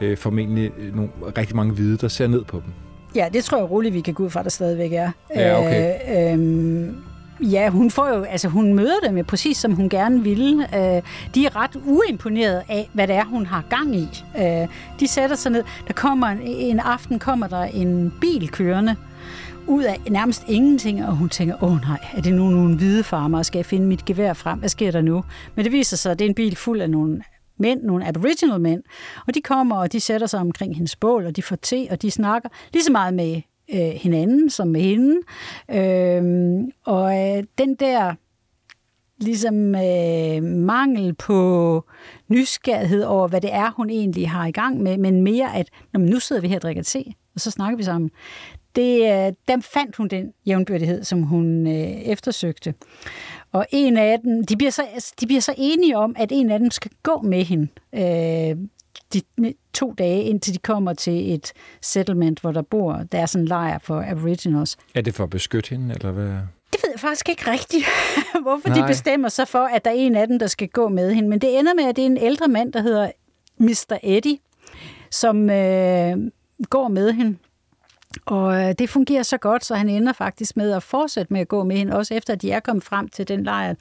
øh, 0.00 0.16
formentlig 0.16 0.72
nogle, 0.94 1.10
rigtig 1.38 1.56
mange 1.56 1.72
hvide, 1.74 1.96
der 1.96 2.08
ser 2.08 2.26
ned 2.26 2.44
på 2.44 2.56
dem. 2.56 2.72
Ja, 3.14 3.28
det 3.32 3.44
tror 3.44 3.58
jeg 3.58 3.70
roligt, 3.70 3.94
vi 3.94 4.00
kan 4.00 4.14
gå 4.14 4.22
ud 4.22 4.30
fra, 4.30 4.42
der 4.42 4.50
stadigvæk 4.50 4.92
er. 4.92 5.10
Ja, 5.36 5.58
okay. 5.58 5.94
Øh, 6.08 6.40
øh, 6.40 6.94
Ja, 7.40 7.68
hun 7.68 7.90
får 7.90 8.08
jo, 8.08 8.22
altså 8.22 8.48
hun 8.48 8.74
møder 8.74 9.00
dem 9.06 9.16
jo 9.16 9.24
præcis 9.28 9.56
som 9.56 9.72
hun 9.72 9.88
gerne 9.88 10.22
ville. 10.22 10.62
Øh, 10.62 11.02
de 11.34 11.46
er 11.46 11.56
ret 11.56 11.76
uimponeret 11.86 12.62
af, 12.68 12.90
hvad 12.92 13.06
det 13.08 13.16
er, 13.16 13.24
hun 13.24 13.46
har 13.46 13.64
gang 13.70 13.96
i. 13.96 14.24
Øh, 14.38 14.68
de 15.00 15.08
sætter 15.08 15.36
sig 15.36 15.52
ned. 15.52 15.64
Der 15.86 15.92
kommer 15.92 16.26
en, 16.26 16.40
en 16.42 16.80
aften 16.80 17.18
kommer 17.18 17.46
der 17.46 17.62
en 17.62 18.14
bil 18.20 18.48
kørende 18.48 18.96
ud 19.66 19.82
af 19.82 20.00
nærmest 20.10 20.44
ingenting, 20.48 21.06
og 21.06 21.16
hun 21.16 21.28
tænker, 21.28 21.62
åh 21.62 21.80
nej, 21.80 21.98
er 22.16 22.20
det 22.20 22.34
nu 22.34 22.50
nogle 22.50 22.76
hvide 22.76 23.04
farmer, 23.04 23.42
skal 23.42 23.58
jeg 23.58 23.66
finde 23.66 23.86
mit 23.86 24.04
gevær 24.04 24.32
frem? 24.32 24.58
Hvad 24.58 24.68
sker 24.68 24.90
der 24.90 25.00
nu? 25.00 25.24
Men 25.54 25.64
det 25.64 25.72
viser 25.72 25.96
sig, 25.96 26.12
at 26.12 26.18
det 26.18 26.24
er 26.24 26.28
en 26.28 26.34
bil 26.34 26.56
fuld 26.56 26.80
af 26.80 26.90
nogle 26.90 27.22
mænd, 27.58 27.82
nogle 27.82 28.08
aboriginal 28.08 28.60
mænd, 28.60 28.82
og 29.26 29.34
de 29.34 29.40
kommer, 29.40 29.76
og 29.76 29.92
de 29.92 30.00
sætter 30.00 30.26
sig 30.26 30.40
omkring 30.40 30.76
hendes 30.76 30.96
bål, 30.96 31.26
og 31.26 31.36
de 31.36 31.42
får 31.42 31.56
te, 31.56 31.86
og 31.90 32.02
de 32.02 32.10
snakker 32.10 32.48
lige 32.72 32.82
så 32.82 32.92
meget 32.92 33.14
med 33.14 33.42
øh, 33.72 33.78
hinanden 33.78 34.50
som 34.50 34.68
med 34.68 34.80
hende. 34.80 35.16
Øh, 35.70 36.64
og 36.84 37.18
øh, 37.18 37.44
den 37.58 37.74
der 37.74 38.14
ligesom 39.22 39.74
øh, 39.74 40.42
mangel 40.42 41.14
på 41.14 41.84
nysgerrighed 42.28 43.04
over, 43.04 43.28
hvad 43.28 43.40
det 43.40 43.54
er, 43.54 43.70
hun 43.70 43.90
egentlig 43.90 44.30
har 44.30 44.46
i 44.46 44.50
gang 44.50 44.82
med, 44.82 44.98
men 44.98 45.22
mere 45.22 45.56
at, 45.56 45.68
når 45.92 46.00
nu 46.00 46.20
sidder 46.20 46.42
vi 46.42 46.48
her 46.48 46.56
og 46.56 46.62
drikker 46.62 46.82
te, 46.82 47.04
og 47.34 47.40
så 47.40 47.50
snakker 47.50 47.76
vi 47.76 47.82
sammen. 47.82 48.10
Det, 48.76 49.12
øh, 49.12 49.32
dem 49.48 49.62
fandt 49.62 49.96
hun 49.96 50.08
den 50.08 50.32
jævnbyrdighed, 50.46 51.04
som 51.04 51.22
hun 51.22 51.66
øh, 51.66 51.92
eftersøgte. 52.02 52.74
Og 53.52 53.66
en 53.72 53.96
af 53.96 54.20
dem, 54.20 54.44
de 54.44 54.56
bliver, 54.56 54.70
så, 54.70 55.12
de 55.20 55.26
bliver 55.26 55.40
så 55.40 55.54
enige 55.58 55.98
om, 55.98 56.14
at 56.18 56.32
en 56.32 56.50
af 56.50 56.58
dem 56.58 56.70
skal 56.70 56.90
gå 57.02 57.20
med 57.22 57.44
hende 57.44 57.68
øh, 57.94 58.56
de 59.14 59.22
to 59.72 59.94
dage, 59.98 60.22
indtil 60.22 60.54
de 60.54 60.58
kommer 60.58 60.92
til 60.92 61.34
et 61.34 61.52
settlement, 61.80 62.40
hvor 62.40 62.52
der 62.52 62.62
bor, 62.62 62.92
der 63.12 63.18
er 63.18 63.26
sådan 63.26 63.42
en 63.42 63.48
lejr 63.48 63.78
for 63.78 64.04
aboriginals. 64.10 64.76
Er 64.94 65.00
det 65.00 65.14
for 65.14 65.24
at 65.24 65.30
beskytte 65.30 65.70
hende, 65.70 65.94
eller 65.94 66.10
hvad? 66.10 66.24
Det 66.72 66.80
ved 66.82 66.90
jeg 66.92 67.00
faktisk 67.00 67.28
ikke 67.28 67.50
rigtigt, 67.50 67.84
hvorfor 68.42 68.68
Nej. 68.68 68.80
de 68.80 68.86
bestemmer 68.86 69.28
sig 69.28 69.48
for, 69.48 69.64
at 69.64 69.84
der 69.84 69.90
er 69.90 69.94
en 69.94 70.16
af 70.16 70.26
dem, 70.28 70.38
der 70.38 70.46
skal 70.46 70.68
gå 70.68 70.88
med 70.88 71.12
hende. 71.14 71.28
Men 71.28 71.38
det 71.38 71.58
ender 71.58 71.74
med, 71.74 71.84
at 71.84 71.96
det 71.96 72.02
er 72.02 72.06
en 72.06 72.16
ældre 72.18 72.48
mand, 72.48 72.72
der 72.72 72.80
hedder 72.82 73.10
Mr. 73.58 73.98
Eddie, 74.02 74.38
som 75.10 75.50
øh, 75.50 76.16
går 76.70 76.88
med 76.88 77.12
hende. 77.12 77.36
Og 78.26 78.62
øh, 78.62 78.74
det 78.78 78.90
fungerer 78.90 79.22
så 79.22 79.36
godt, 79.38 79.64
så 79.64 79.74
han 79.74 79.88
ender 79.88 80.12
faktisk 80.12 80.56
med 80.56 80.72
at 80.72 80.82
fortsætte 80.82 81.32
med 81.32 81.40
at 81.40 81.48
gå 81.48 81.64
med 81.64 81.76
hende, 81.76 81.96
også 81.96 82.14
efter 82.14 82.32
at 82.32 82.42
de 82.42 82.50
er 82.50 82.60
kommet 82.60 82.84
frem 82.84 83.08
til 83.08 83.28
den 83.28 83.44
lejr, 83.44 83.74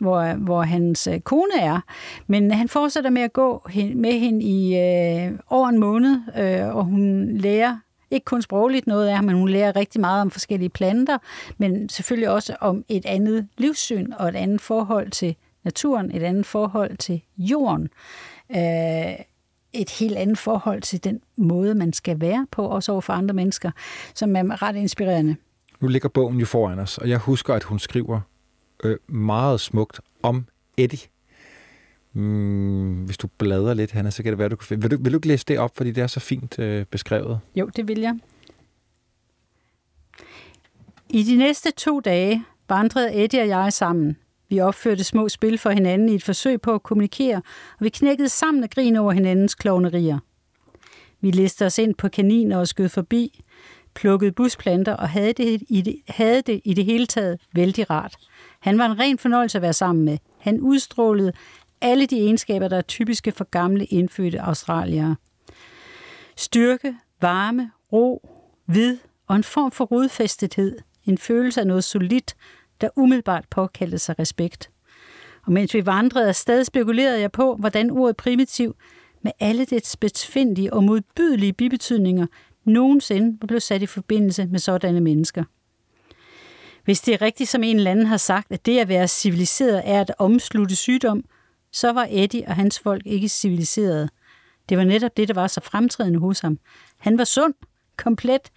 hvor, 0.00 0.16
øh, 0.16 0.36
hvor 0.36 0.62
hans 0.62 1.06
øh, 1.06 1.20
kone 1.20 1.60
er. 1.60 1.80
Men 2.26 2.50
han 2.50 2.68
fortsætter 2.68 3.10
med 3.10 3.22
at 3.22 3.32
gå 3.32 3.68
med 3.94 4.20
hende 4.20 4.44
i 4.44 4.76
øh, 4.76 5.38
over 5.48 5.68
en 5.68 5.78
måned, 5.78 6.20
øh, 6.38 6.76
og 6.76 6.84
hun 6.84 7.28
lærer 7.36 7.76
ikke 8.10 8.24
kun 8.24 8.42
sprogligt 8.42 8.86
noget 8.86 9.08
af 9.08 9.16
ham, 9.16 9.24
men 9.24 9.34
hun 9.34 9.48
lærer 9.48 9.76
rigtig 9.76 10.00
meget 10.00 10.22
om 10.22 10.30
forskellige 10.30 10.68
planter, 10.68 11.18
men 11.58 11.88
selvfølgelig 11.88 12.30
også 12.30 12.56
om 12.60 12.84
et 12.88 13.06
andet 13.06 13.48
livssyn 13.58 14.12
og 14.18 14.28
et 14.28 14.36
andet 14.36 14.60
forhold 14.60 15.10
til 15.10 15.36
naturen, 15.64 16.10
et 16.16 16.22
andet 16.22 16.46
forhold 16.46 16.96
til 16.96 17.22
jorden. 17.38 17.88
Øh, 18.56 19.14
et 19.78 19.90
helt 19.90 20.16
andet 20.16 20.38
forhold 20.38 20.82
til 20.82 21.04
den 21.04 21.20
måde, 21.36 21.74
man 21.74 21.92
skal 21.92 22.20
være 22.20 22.46
på, 22.50 22.66
også 22.66 22.92
over 22.92 23.00
for 23.00 23.12
andre 23.12 23.34
mennesker, 23.34 23.70
som 24.14 24.36
er 24.36 24.62
ret 24.62 24.76
inspirerende. 24.76 25.36
Nu 25.80 25.88
ligger 25.88 26.08
bogen 26.08 26.38
jo 26.38 26.46
foran 26.46 26.78
os, 26.78 26.98
og 26.98 27.08
jeg 27.08 27.18
husker, 27.18 27.54
at 27.54 27.62
hun 27.62 27.78
skriver 27.78 28.20
øh, 28.84 28.96
meget 29.08 29.60
smukt 29.60 30.00
om 30.22 30.46
Eddie. 30.76 31.08
Mm, 32.12 33.04
hvis 33.04 33.18
du 33.18 33.26
bladrer 33.38 33.74
lidt, 33.74 33.90
Hanna, 33.90 34.10
så 34.10 34.22
kan 34.22 34.32
det 34.32 34.38
være, 34.38 34.48
du 34.48 34.56
kan 34.56 34.66
finde. 34.66 34.82
Vil 34.82 34.90
du, 34.90 35.02
vil 35.02 35.12
du 35.12 35.18
ikke 35.18 35.28
læse 35.28 35.44
det 35.48 35.58
op, 35.58 35.76
fordi 35.76 35.90
det 35.90 36.02
er 36.02 36.06
så 36.06 36.20
fint 36.20 36.58
øh, 36.58 36.86
beskrevet? 36.86 37.40
Jo, 37.54 37.66
det 37.76 37.88
vil 37.88 38.00
jeg. 38.00 38.18
I 41.10 41.22
de 41.22 41.36
næste 41.36 41.70
to 41.70 42.00
dage 42.00 42.44
vandrede 42.68 43.24
Eddie 43.24 43.40
og 43.40 43.48
jeg 43.48 43.72
sammen– 43.72 44.16
vi 44.48 44.60
opførte 44.60 45.04
små 45.04 45.28
spil 45.28 45.58
for 45.58 45.70
hinanden 45.70 46.08
i 46.08 46.14
et 46.14 46.24
forsøg 46.24 46.60
på 46.60 46.74
at 46.74 46.82
kommunikere, 46.82 47.36
og 47.78 47.84
vi 47.84 47.88
knækkede 47.88 48.28
sammen 48.28 48.62
og 48.62 48.70
grin 48.70 48.96
over 48.96 49.12
hinandens 49.12 49.54
klovnerier. 49.54 50.18
Vi 51.20 51.30
listede 51.30 51.66
os 51.66 51.78
ind 51.78 51.94
på 51.94 52.08
kaniner 52.08 52.58
og 52.58 52.68
skød 52.68 52.88
forbi, 52.88 53.44
plukkede 53.94 54.32
busplanter 54.32 54.94
og 54.94 55.08
havde 55.08 55.32
det, 55.32 55.62
i 55.68 55.82
det, 55.82 55.96
havde 56.08 56.42
det 56.42 56.60
i 56.64 56.74
det 56.74 56.84
hele 56.84 57.06
taget 57.06 57.40
vældig 57.54 57.90
rart. 57.90 58.16
Han 58.60 58.78
var 58.78 58.86
en 58.86 58.98
ren 58.98 59.18
fornøjelse 59.18 59.58
at 59.58 59.62
være 59.62 59.72
sammen 59.72 60.04
med. 60.04 60.18
Han 60.38 60.60
udstrålede 60.60 61.32
alle 61.80 62.06
de 62.06 62.16
egenskaber, 62.16 62.68
der 62.68 62.76
er 62.76 62.82
typiske 62.82 63.32
for 63.32 63.44
gamle 63.44 63.84
indfødte 63.84 64.40
australiere. 64.40 65.16
Styrke, 66.36 66.96
varme, 67.20 67.70
ro, 67.92 68.28
vid 68.66 68.98
og 69.26 69.36
en 69.36 69.44
form 69.44 69.70
for 69.70 69.84
rodfæstethed. 69.84 70.78
En 71.04 71.18
følelse 71.18 71.60
af 71.60 71.66
noget 71.66 71.84
solidt, 71.84 72.36
der 72.80 72.88
umiddelbart 72.96 73.44
påkaldte 73.50 73.98
sig 73.98 74.18
respekt. 74.18 74.70
Og 75.46 75.52
mens 75.52 75.74
vi 75.74 75.86
vandrede 75.86 76.28
afsted, 76.28 76.64
spekulerede 76.64 77.20
jeg 77.20 77.32
på, 77.32 77.56
hvordan 77.56 77.90
ordet 77.90 78.16
primitiv, 78.16 78.76
med 79.22 79.32
alle 79.40 79.64
dets 79.64 79.96
betvindelige 79.96 80.72
og 80.72 80.84
modbydelige 80.84 81.52
bibetydninger, 81.52 82.26
nogensinde 82.64 83.46
blev 83.46 83.60
sat 83.60 83.82
i 83.82 83.86
forbindelse 83.86 84.46
med 84.46 84.58
sådanne 84.58 85.00
mennesker. 85.00 85.44
Hvis 86.84 87.00
det 87.00 87.14
er 87.14 87.22
rigtigt, 87.22 87.50
som 87.50 87.62
en 87.62 87.76
eller 87.76 87.90
anden 87.90 88.06
har 88.06 88.16
sagt, 88.16 88.52
at 88.52 88.66
det 88.66 88.78
at 88.78 88.88
være 88.88 89.08
civiliseret 89.08 89.82
er 89.84 90.00
at 90.00 90.14
omslutte 90.18 90.76
sygdom, 90.76 91.24
så 91.72 91.92
var 91.92 92.06
Eddie 92.10 92.44
og 92.46 92.54
hans 92.54 92.78
folk 92.78 93.02
ikke 93.06 93.28
civiliserede. 93.28 94.08
Det 94.68 94.78
var 94.78 94.84
netop 94.84 95.16
det, 95.16 95.28
der 95.28 95.34
var 95.34 95.46
så 95.46 95.60
fremtrædende 95.60 96.18
hos 96.18 96.40
ham. 96.40 96.58
Han 96.98 97.18
var 97.18 97.24
sund, 97.24 97.54
komplet, 97.96 98.50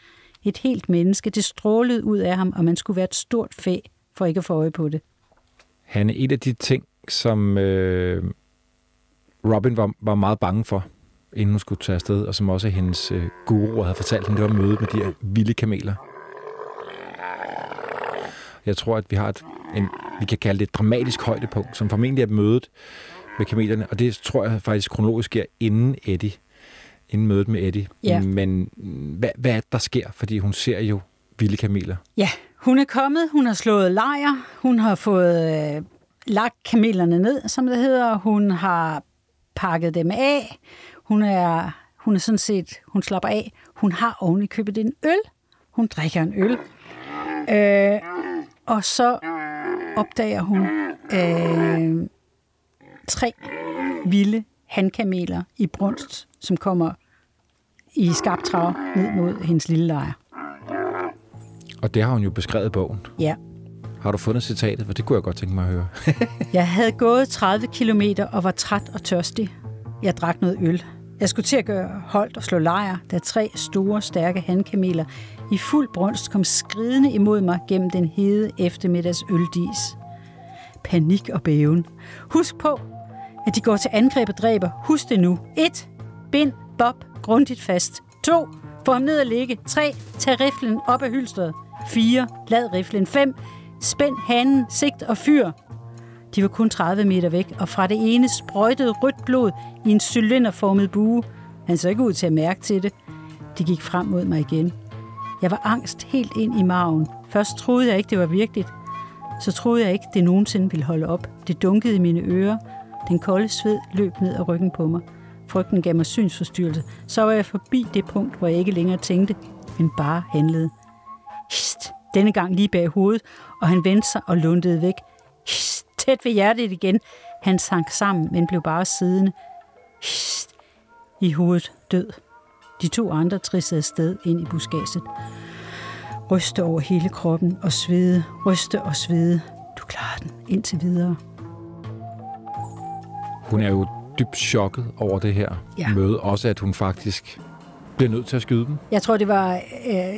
et 0.44 0.58
helt 0.58 0.90
menneske. 0.90 1.30
Det 1.30 1.44
strålede 1.44 2.04
ud 2.04 2.18
af 2.18 2.38
ham, 2.38 2.54
og 2.56 2.66
man 2.66 2.76
skulle 2.76 2.96
være 2.96 3.06
et 3.06 3.16
stort 3.16 3.54
fæ 3.54 3.78
for 4.22 4.26
ikke 4.26 4.38
at 4.38 4.46
få 4.46 4.54
øje 4.54 4.72
på 4.72 4.90
det. 4.90 5.02
Hanne, 5.82 6.16
en 6.16 6.32
af 6.32 6.40
de 6.40 6.54
ting, 6.54 6.86
som 7.08 7.58
øh, 7.58 8.24
Robin 9.46 9.78
var, 9.78 9.92
var 10.02 10.16
meget 10.16 10.40
bange 10.40 10.66
for, 10.66 10.86
inden 11.34 11.54
hun 11.54 11.60
skulle 11.60 11.80
tage 11.80 11.96
afsted, 11.96 12.26
og 12.26 12.36
som 12.36 12.50
også 12.50 12.70
hendes 12.70 13.12
øh, 13.12 13.24
guru 13.46 13.82
havde 13.82 13.96
fortalt 13.96 14.28
hende, 14.28 14.42
det 14.42 14.50
var 14.50 14.58
mødet 14.58 14.80
med 14.80 14.88
de 14.88 14.98
her 14.98 15.12
vilde 15.22 15.54
kameler. 15.54 15.96
Jeg 18.66 18.78
tror, 18.78 18.98
at 18.98 19.06
vi 19.10 19.16
har 19.16 19.30
et, 19.30 19.44
en, 19.76 19.88
vi 20.20 20.26
kan 20.26 20.38
kalde 20.38 20.60
det 20.60 20.68
et 20.68 20.74
dramatisk 20.74 21.22
højdepunkt, 21.22 21.78
som 21.78 21.90
formentlig 21.90 22.22
er 22.22 22.28
mødet 22.28 22.70
med 23.38 23.46
kamelerne, 23.46 23.88
og 23.88 24.00
det 24.00 24.16
tror 24.16 24.46
jeg 24.46 24.62
faktisk 24.62 24.92
kronologisk 24.92 25.26
sker 25.26 25.46
inden 25.60 25.96
Eddie, 26.06 26.32
inden 27.10 27.28
mødet 27.28 27.48
med 27.48 27.64
Eddie. 27.64 27.88
Ja. 28.04 28.22
Men 28.22 28.70
hvad, 29.20 29.30
hvad 29.38 29.52
er 29.52 29.56
det, 29.56 29.72
der 29.72 29.78
sker? 29.78 30.12
Fordi 30.12 30.38
hun 30.38 30.54
ser 30.54 30.80
jo 30.80 31.00
vilde 31.40 31.58
kameler. 31.58 31.96
Ja, 32.18 32.30
hun 32.62 32.80
er 32.80 32.86
kommet, 32.86 33.30
hun 33.32 33.46
har 33.46 33.54
slået 33.54 33.92
lejr, 33.92 34.60
hun 34.62 34.80
har 34.80 34.96
fået 34.96 35.76
øh, 35.76 35.84
lagt 36.28 36.64
kamelerne 36.64 37.20
ned, 37.20 37.48
som 37.48 37.68
det 37.68 37.78
hedder, 37.78 38.18
hun 38.18 38.52
har 38.52 39.04
pakket 39.56 39.94
dem 39.94 40.12
af, 40.12 40.60
hun 41.04 41.24
er, 41.24 41.72
hun 41.98 42.16
er 42.16 42.20
sådan 42.20 42.38
set, 42.38 42.74
hun 42.88 43.02
slapper 43.02 43.30
af, 43.30 43.52
hun 43.76 43.92
har 43.92 44.18
oven 44.20 44.44
i 44.44 44.46
købet 44.46 44.78
en 44.78 44.94
øl, 45.06 45.20
hun 45.72 45.88
drikker 45.88 46.22
en 46.22 46.34
øl, 46.38 46.58
øh, 47.50 48.02
og 48.66 48.84
så 48.84 49.20
opdager 49.98 50.42
hun 50.42 50.68
øh, 51.14 52.10
tre 53.08 53.34
vilde 54.06 54.44
handkameler 54.66 55.44
i 55.58 55.68
brunst, 55.68 56.28
som 56.40 56.58
kommer 56.58 56.92
i 57.96 58.14
skarpt 58.14 58.46
trav 58.46 58.74
ned 58.96 59.12
mod 59.12 59.44
hendes 59.44 59.70
lille 59.70 59.88
lejr. 59.88 60.21
Og 61.82 61.94
det 61.94 62.04
har 62.04 62.12
hun 62.12 62.24
jo 62.24 62.30
beskrevet 62.30 62.66
i 62.66 62.70
bogen. 62.70 63.00
Ja. 63.20 63.36
Har 64.02 64.12
du 64.12 64.18
fundet 64.18 64.44
citatet? 64.44 64.86
For 64.86 64.94
det 64.94 65.06
kunne 65.06 65.16
jeg 65.16 65.24
godt 65.24 65.36
tænke 65.36 65.56
mig 65.56 65.66
at 65.66 65.72
høre. 65.72 65.88
jeg 66.54 66.68
havde 66.68 66.92
gået 66.92 67.30
30 67.30 67.68
kilometer 67.68 68.26
og 68.26 68.44
var 68.44 68.52
træt 68.52 68.92
og 68.94 69.04
tørstig. 69.04 69.56
Jeg 70.04 70.18
drak 70.18 70.42
noget 70.42 70.58
øl. 70.62 70.84
Jeg 71.20 71.30
skulle 71.30 71.46
til 71.46 71.58
at 71.58 71.66
gøre 71.66 72.02
holdt 72.06 72.38
og 72.38 72.44
slå 72.44 72.58
lejr, 72.60 72.98
da 73.12 73.20
tre 73.20 73.52
store, 73.56 74.02
stærke 74.02 74.42
handkameler 74.42 75.06
i 75.52 75.58
fuld 75.58 75.88
brunst 75.94 76.32
kom 76.32 76.44
skridende 76.44 77.12
imod 77.12 77.42
mig 77.42 77.60
gennem 77.68 77.90
den 77.90 78.06
hede 78.06 78.52
eftermiddags 78.60 79.24
øldis. 79.32 79.98
Panik 80.84 81.30
og 81.34 81.44
bæven. 81.44 81.86
Husk 82.30 82.58
på, 82.58 82.80
at 83.48 83.56
de 83.56 83.62
går 83.62 83.78
til 83.78 83.90
angreb 83.94 84.30
og 84.30 84.38
dræber. 84.38 84.70
Husk 84.84 85.10
det 85.10 85.20
nu. 85.20 85.40
1. 85.58 85.90
Bind 86.32 86.52
Bob 86.78 86.96
grundigt 87.22 87.62
fast. 87.62 88.02
2. 88.26 88.48
Få 88.86 88.94
ham 88.94 89.02
ned 89.02 89.20
at 89.20 89.28
ligge. 89.28 89.58
3. 89.68 89.96
Tag 90.20 90.40
riflen 90.40 90.80
op 90.88 91.02
af 91.02 91.10
hylstret. 91.12 91.54
4. 91.88 92.28
Lad 92.48 92.74
riflen. 92.74 93.06
5. 93.06 93.36
Spænd 93.82 94.16
hanen, 94.28 94.66
sigt 94.70 95.04
og 95.04 95.18
fyr. 95.18 95.52
De 96.36 96.42
var 96.42 96.48
kun 96.48 96.70
30 96.70 97.06
meter 97.06 97.30
væk, 97.30 97.56
og 97.60 97.70
fra 97.70 97.88
det 97.88 98.16
ene 98.16 98.30
sprøjtede 98.30 98.92
rødt 98.92 99.26
blod 99.26 99.52
i 99.86 99.92
en 99.92 100.00
cylinderformet 100.00 100.92
bue. 100.92 101.24
Han 101.68 101.78
så 101.78 101.90
ikke 101.90 102.04
ud 102.04 102.14
til 102.14 102.28
at 102.28 102.34
mærke 102.34 102.62
til 102.62 102.84
det. 102.84 102.94
De 103.58 103.64
gik 103.64 103.82
frem 103.82 104.06
mod 104.06 104.26
mig 104.26 104.40
igen. 104.40 104.74
Jeg 105.42 105.52
var 105.52 105.62
angst 105.64 106.04
helt 106.04 106.32
ind 106.38 106.60
i 106.60 106.64
maven. 106.64 107.08
Først 107.30 107.58
troede 107.58 107.88
jeg 107.88 107.98
ikke, 107.98 108.10
det 108.10 108.20
var 108.20 108.26
virkeligt. 108.26 108.74
Så 109.42 109.52
troede 109.52 109.84
jeg 109.84 109.94
ikke, 109.94 110.06
det 110.14 110.24
nogensinde 110.24 110.72
ville 110.72 110.86
holde 110.86 111.08
op. 111.08 111.28
Det 111.48 111.62
dunkede 111.62 111.96
i 111.96 112.00
mine 112.00 112.20
ører. 112.20 112.58
Den 113.08 113.20
kolde 113.20 113.50
sved 113.50 113.80
løb 113.94 114.22
ned 114.22 114.36
ad 114.36 114.48
ryggen 114.48 114.72
på 114.72 114.88
mig. 114.88 115.02
Frygten 115.48 115.82
gav 115.82 115.96
mig 115.96 116.06
synsforstyrrelse. 116.06 116.84
Så 117.08 117.22
var 117.22 117.32
jeg 117.32 117.46
forbi 117.46 117.86
det 117.94 118.06
punkt, 118.06 118.40
hvor 118.40 118.48
jeg 118.48 118.58
ikke 118.58 118.72
længere 118.72 118.98
tænkte, 118.98 119.36
men 119.80 119.92
bare 119.98 120.24
handlede. 120.32 120.70
Hist, 121.52 121.92
denne 122.14 122.34
gang 122.34 122.56
lige 122.56 122.68
bag 122.68 122.88
hovedet, 122.88 123.22
og 123.62 123.68
han 123.68 123.86
vendte 123.86 124.08
sig 124.08 124.22
og 124.28 124.38
lundede 124.38 124.82
væk. 124.82 124.94
Hist, 125.48 125.86
tæt 125.98 126.20
ved 126.24 126.32
hjertet 126.32 126.72
igen. 126.72 127.00
Han 127.44 127.60
sank 127.60 127.90
sammen, 127.90 128.30
men 128.32 128.48
blev 128.48 128.62
bare 128.62 128.86
siddende. 128.86 129.32
Hist, 130.02 130.50
i 131.22 131.32
hovedet 131.32 131.72
død. 131.92 132.10
De 132.82 132.88
to 132.88 133.12
andre 133.12 133.38
trissede 133.38 133.78
afsted 133.78 134.18
ind 134.26 134.42
i 134.42 134.46
buskaget. 134.46 135.04
Ryste 136.32 136.64
over 136.64 136.80
hele 136.80 137.10
kroppen 137.10 137.58
og 137.64 137.72
svede, 137.72 138.24
ryste 138.46 138.82
og 138.82 138.96
svede. 138.96 139.42
Du 139.78 139.86
klarer 139.86 140.18
den 140.18 140.32
indtil 140.48 140.82
videre. 140.82 141.16
Hun 143.44 143.62
er 143.62 143.70
jo 143.70 143.88
dybt 144.20 144.38
chokket 144.38 144.86
over 144.98 145.20
det 145.20 145.34
her 145.34 145.50
ja. 145.78 145.90
møde. 145.90 146.20
Også 146.20 146.48
at 146.48 146.60
hun 146.60 146.74
faktisk 146.74 147.40
bliver 148.02 148.18
nødt 148.18 148.28
til 148.28 148.36
at 148.36 148.42
skyde 148.42 148.66
dem? 148.66 148.78
Jeg 148.92 149.02
tror, 149.02 149.18
det 149.18 149.28
var 149.28 149.56
øh, 149.88 150.14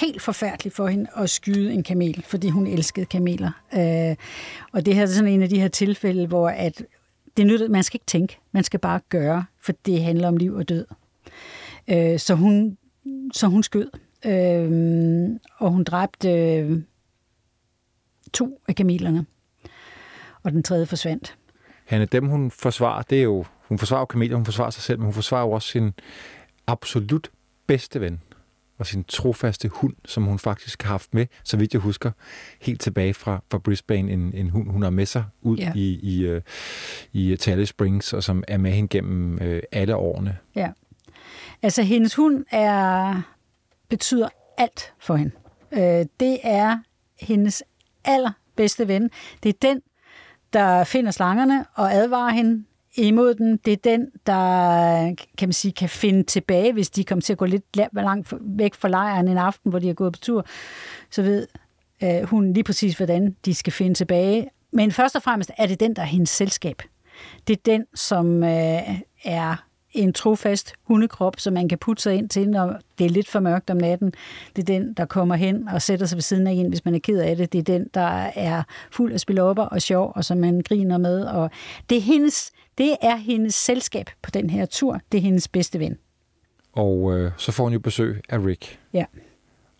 helt 0.00 0.22
forfærdeligt 0.22 0.76
for 0.76 0.86
hende 0.86 1.10
at 1.16 1.30
skyde 1.30 1.72
en 1.72 1.82
kamel, 1.82 2.24
fordi 2.26 2.48
hun 2.48 2.66
elskede 2.66 3.06
kameler. 3.06 3.50
Øh, 3.74 4.16
og 4.72 4.86
det 4.86 4.94
her 4.94 5.02
er 5.02 5.06
sådan 5.06 5.32
en 5.32 5.42
af 5.42 5.48
de 5.48 5.60
her 5.60 5.68
tilfælde, 5.68 6.26
hvor 6.26 6.48
at 6.48 6.82
det 7.36 7.46
nytter, 7.46 7.68
man 7.68 7.82
skal 7.82 7.96
ikke 7.96 8.06
tænke, 8.06 8.38
man 8.52 8.64
skal 8.64 8.80
bare 8.80 9.00
gøre, 9.08 9.44
for 9.60 9.72
det 9.86 10.02
handler 10.02 10.28
om 10.28 10.36
liv 10.36 10.54
og 10.54 10.68
død. 10.68 10.86
Øh, 11.88 12.18
så, 12.18 12.34
hun, 12.34 12.78
så 13.32 13.46
hun 13.46 13.62
skød, 13.62 13.90
øh, 14.26 15.30
og 15.58 15.70
hun 15.70 15.84
dræbte 15.84 16.32
øh, 16.32 16.82
to 18.32 18.60
af 18.68 18.74
kamelerne, 18.74 19.26
og 20.42 20.52
den 20.52 20.62
tredje 20.62 20.86
forsvandt. 20.86 21.36
Hanne, 21.84 22.06
dem 22.06 22.26
hun 22.26 22.50
forsvarer, 22.50 23.02
det 23.02 23.18
er 23.18 23.22
jo, 23.22 23.44
hun 23.68 23.78
forsvarer 23.78 24.04
kameler, 24.04 24.36
hun 24.36 24.44
forsvarer 24.44 24.70
sig 24.70 24.82
selv, 24.82 24.98
men 24.98 25.04
hun 25.04 25.14
forsvarer 25.14 25.42
jo 25.42 25.50
også 25.50 25.68
sin 25.68 25.92
absolut 26.66 27.30
bedste 27.66 28.00
ven 28.00 28.20
og 28.78 28.86
sin 28.86 29.04
trofaste 29.04 29.68
hund, 29.68 29.94
som 30.04 30.22
hun 30.22 30.38
faktisk 30.38 30.82
har 30.82 30.90
haft 30.90 31.14
med, 31.14 31.26
så 31.44 31.56
vidt 31.56 31.72
jeg 31.72 31.80
husker, 31.80 32.10
helt 32.60 32.80
tilbage 32.80 33.14
fra, 33.14 33.42
fra 33.50 33.58
Brisbane, 33.58 34.12
en, 34.12 34.34
en 34.34 34.50
hund, 34.50 34.70
hun 34.70 34.82
har 34.82 34.90
med 34.90 35.06
sig 35.06 35.24
ud 35.42 35.56
ja. 35.56 35.72
i, 35.74 35.98
i, 36.02 36.34
uh, 36.34 36.40
i 37.12 37.36
Tally 37.36 37.64
Springs, 37.64 38.12
og 38.12 38.22
som 38.22 38.44
er 38.48 38.56
med 38.56 38.70
hende 38.70 38.88
gennem 38.88 39.34
uh, 39.34 39.58
alle 39.72 39.96
årene. 39.96 40.38
Ja. 40.54 40.70
Altså, 41.62 41.82
hendes 41.82 42.14
hund 42.14 42.44
er, 42.50 43.20
betyder 43.88 44.28
alt 44.58 44.94
for 44.98 45.16
hende. 45.16 45.32
Uh, 45.70 46.06
det 46.20 46.38
er 46.42 46.78
hendes 47.20 47.62
allerbedste 48.04 48.88
ven. 48.88 49.10
Det 49.42 49.48
er 49.48 49.58
den, 49.62 49.82
der 50.52 50.84
finder 50.84 51.10
slangerne 51.10 51.64
og 51.74 51.92
advarer 51.94 52.30
hende 52.30 52.64
imod 52.96 53.34
den. 53.34 53.56
Det 53.56 53.72
er 53.72 53.76
den, 53.76 54.10
der 54.26 55.14
kan 55.38 55.48
man 55.48 55.52
sige, 55.52 55.72
kan 55.72 55.88
finde 55.88 56.22
tilbage, 56.22 56.72
hvis 56.72 56.90
de 56.90 57.04
kommer 57.04 57.22
til 57.22 57.32
at 57.32 57.38
gå 57.38 57.44
lidt 57.44 57.64
langt 57.92 58.34
væk 58.40 58.74
fra 58.74 58.88
lejren 58.88 59.28
en 59.28 59.38
aften, 59.38 59.70
hvor 59.70 59.78
de 59.78 59.86
har 59.86 59.94
gået 59.94 60.12
på 60.12 60.18
tur. 60.18 60.46
Så 61.10 61.22
ved 61.22 61.46
øh, 62.02 62.22
hun 62.22 62.52
lige 62.52 62.64
præcis, 62.64 62.96
hvordan 62.96 63.36
de 63.44 63.54
skal 63.54 63.72
finde 63.72 63.94
tilbage. 63.94 64.48
Men 64.72 64.92
først 64.92 65.16
og 65.16 65.22
fremmest 65.22 65.50
er 65.58 65.66
det 65.66 65.80
den, 65.80 65.96
der 65.96 66.02
er 66.02 66.06
hendes 66.06 66.30
selskab. 66.30 66.82
Det 67.46 67.56
er 67.56 67.60
den, 67.64 67.84
som 67.94 68.44
øh, 68.44 69.00
er 69.24 69.56
en 69.92 70.12
trofast 70.12 70.74
hundekrop, 70.82 71.40
som 71.40 71.52
man 71.52 71.68
kan 71.68 71.78
putte 71.78 72.02
sig 72.02 72.14
ind 72.14 72.28
til, 72.28 72.48
når 72.48 72.76
det 72.98 73.04
er 73.06 73.10
lidt 73.10 73.28
for 73.28 73.40
mørkt 73.40 73.70
om 73.70 73.76
natten. 73.76 74.12
Det 74.56 74.62
er 74.62 74.78
den, 74.78 74.94
der 74.94 75.04
kommer 75.04 75.34
hen 75.34 75.68
og 75.68 75.82
sætter 75.82 76.06
sig 76.06 76.16
ved 76.16 76.22
siden 76.22 76.46
af 76.46 76.52
en, 76.52 76.68
hvis 76.68 76.84
man 76.84 76.94
er 76.94 76.98
ked 76.98 77.18
af 77.18 77.36
det. 77.36 77.52
Det 77.52 77.58
er 77.58 77.62
den, 77.62 77.86
der 77.94 78.30
er 78.34 78.62
fuld 78.90 79.12
af 79.12 79.20
spilopper 79.20 79.62
og 79.62 79.82
sjov, 79.82 80.12
og 80.14 80.24
som 80.24 80.38
man 80.38 80.62
griner 80.68 80.98
med. 80.98 81.24
Og 81.24 81.50
det, 81.90 81.98
er 81.98 82.02
hendes, 82.02 82.52
det 82.78 82.96
er 83.02 83.16
hendes 83.16 83.54
selskab 83.54 84.10
på 84.22 84.30
den 84.30 84.50
her 84.50 84.66
tur. 84.66 85.00
Det 85.12 85.18
er 85.18 85.22
hendes 85.22 85.48
bedste 85.48 85.78
ven. 85.78 85.98
Og 86.72 87.12
øh, 87.18 87.32
så 87.36 87.52
får 87.52 87.64
hun 87.64 87.72
jo 87.72 87.78
besøg 87.78 88.20
af 88.28 88.38
Rick. 88.38 88.78
Ja. 88.92 89.04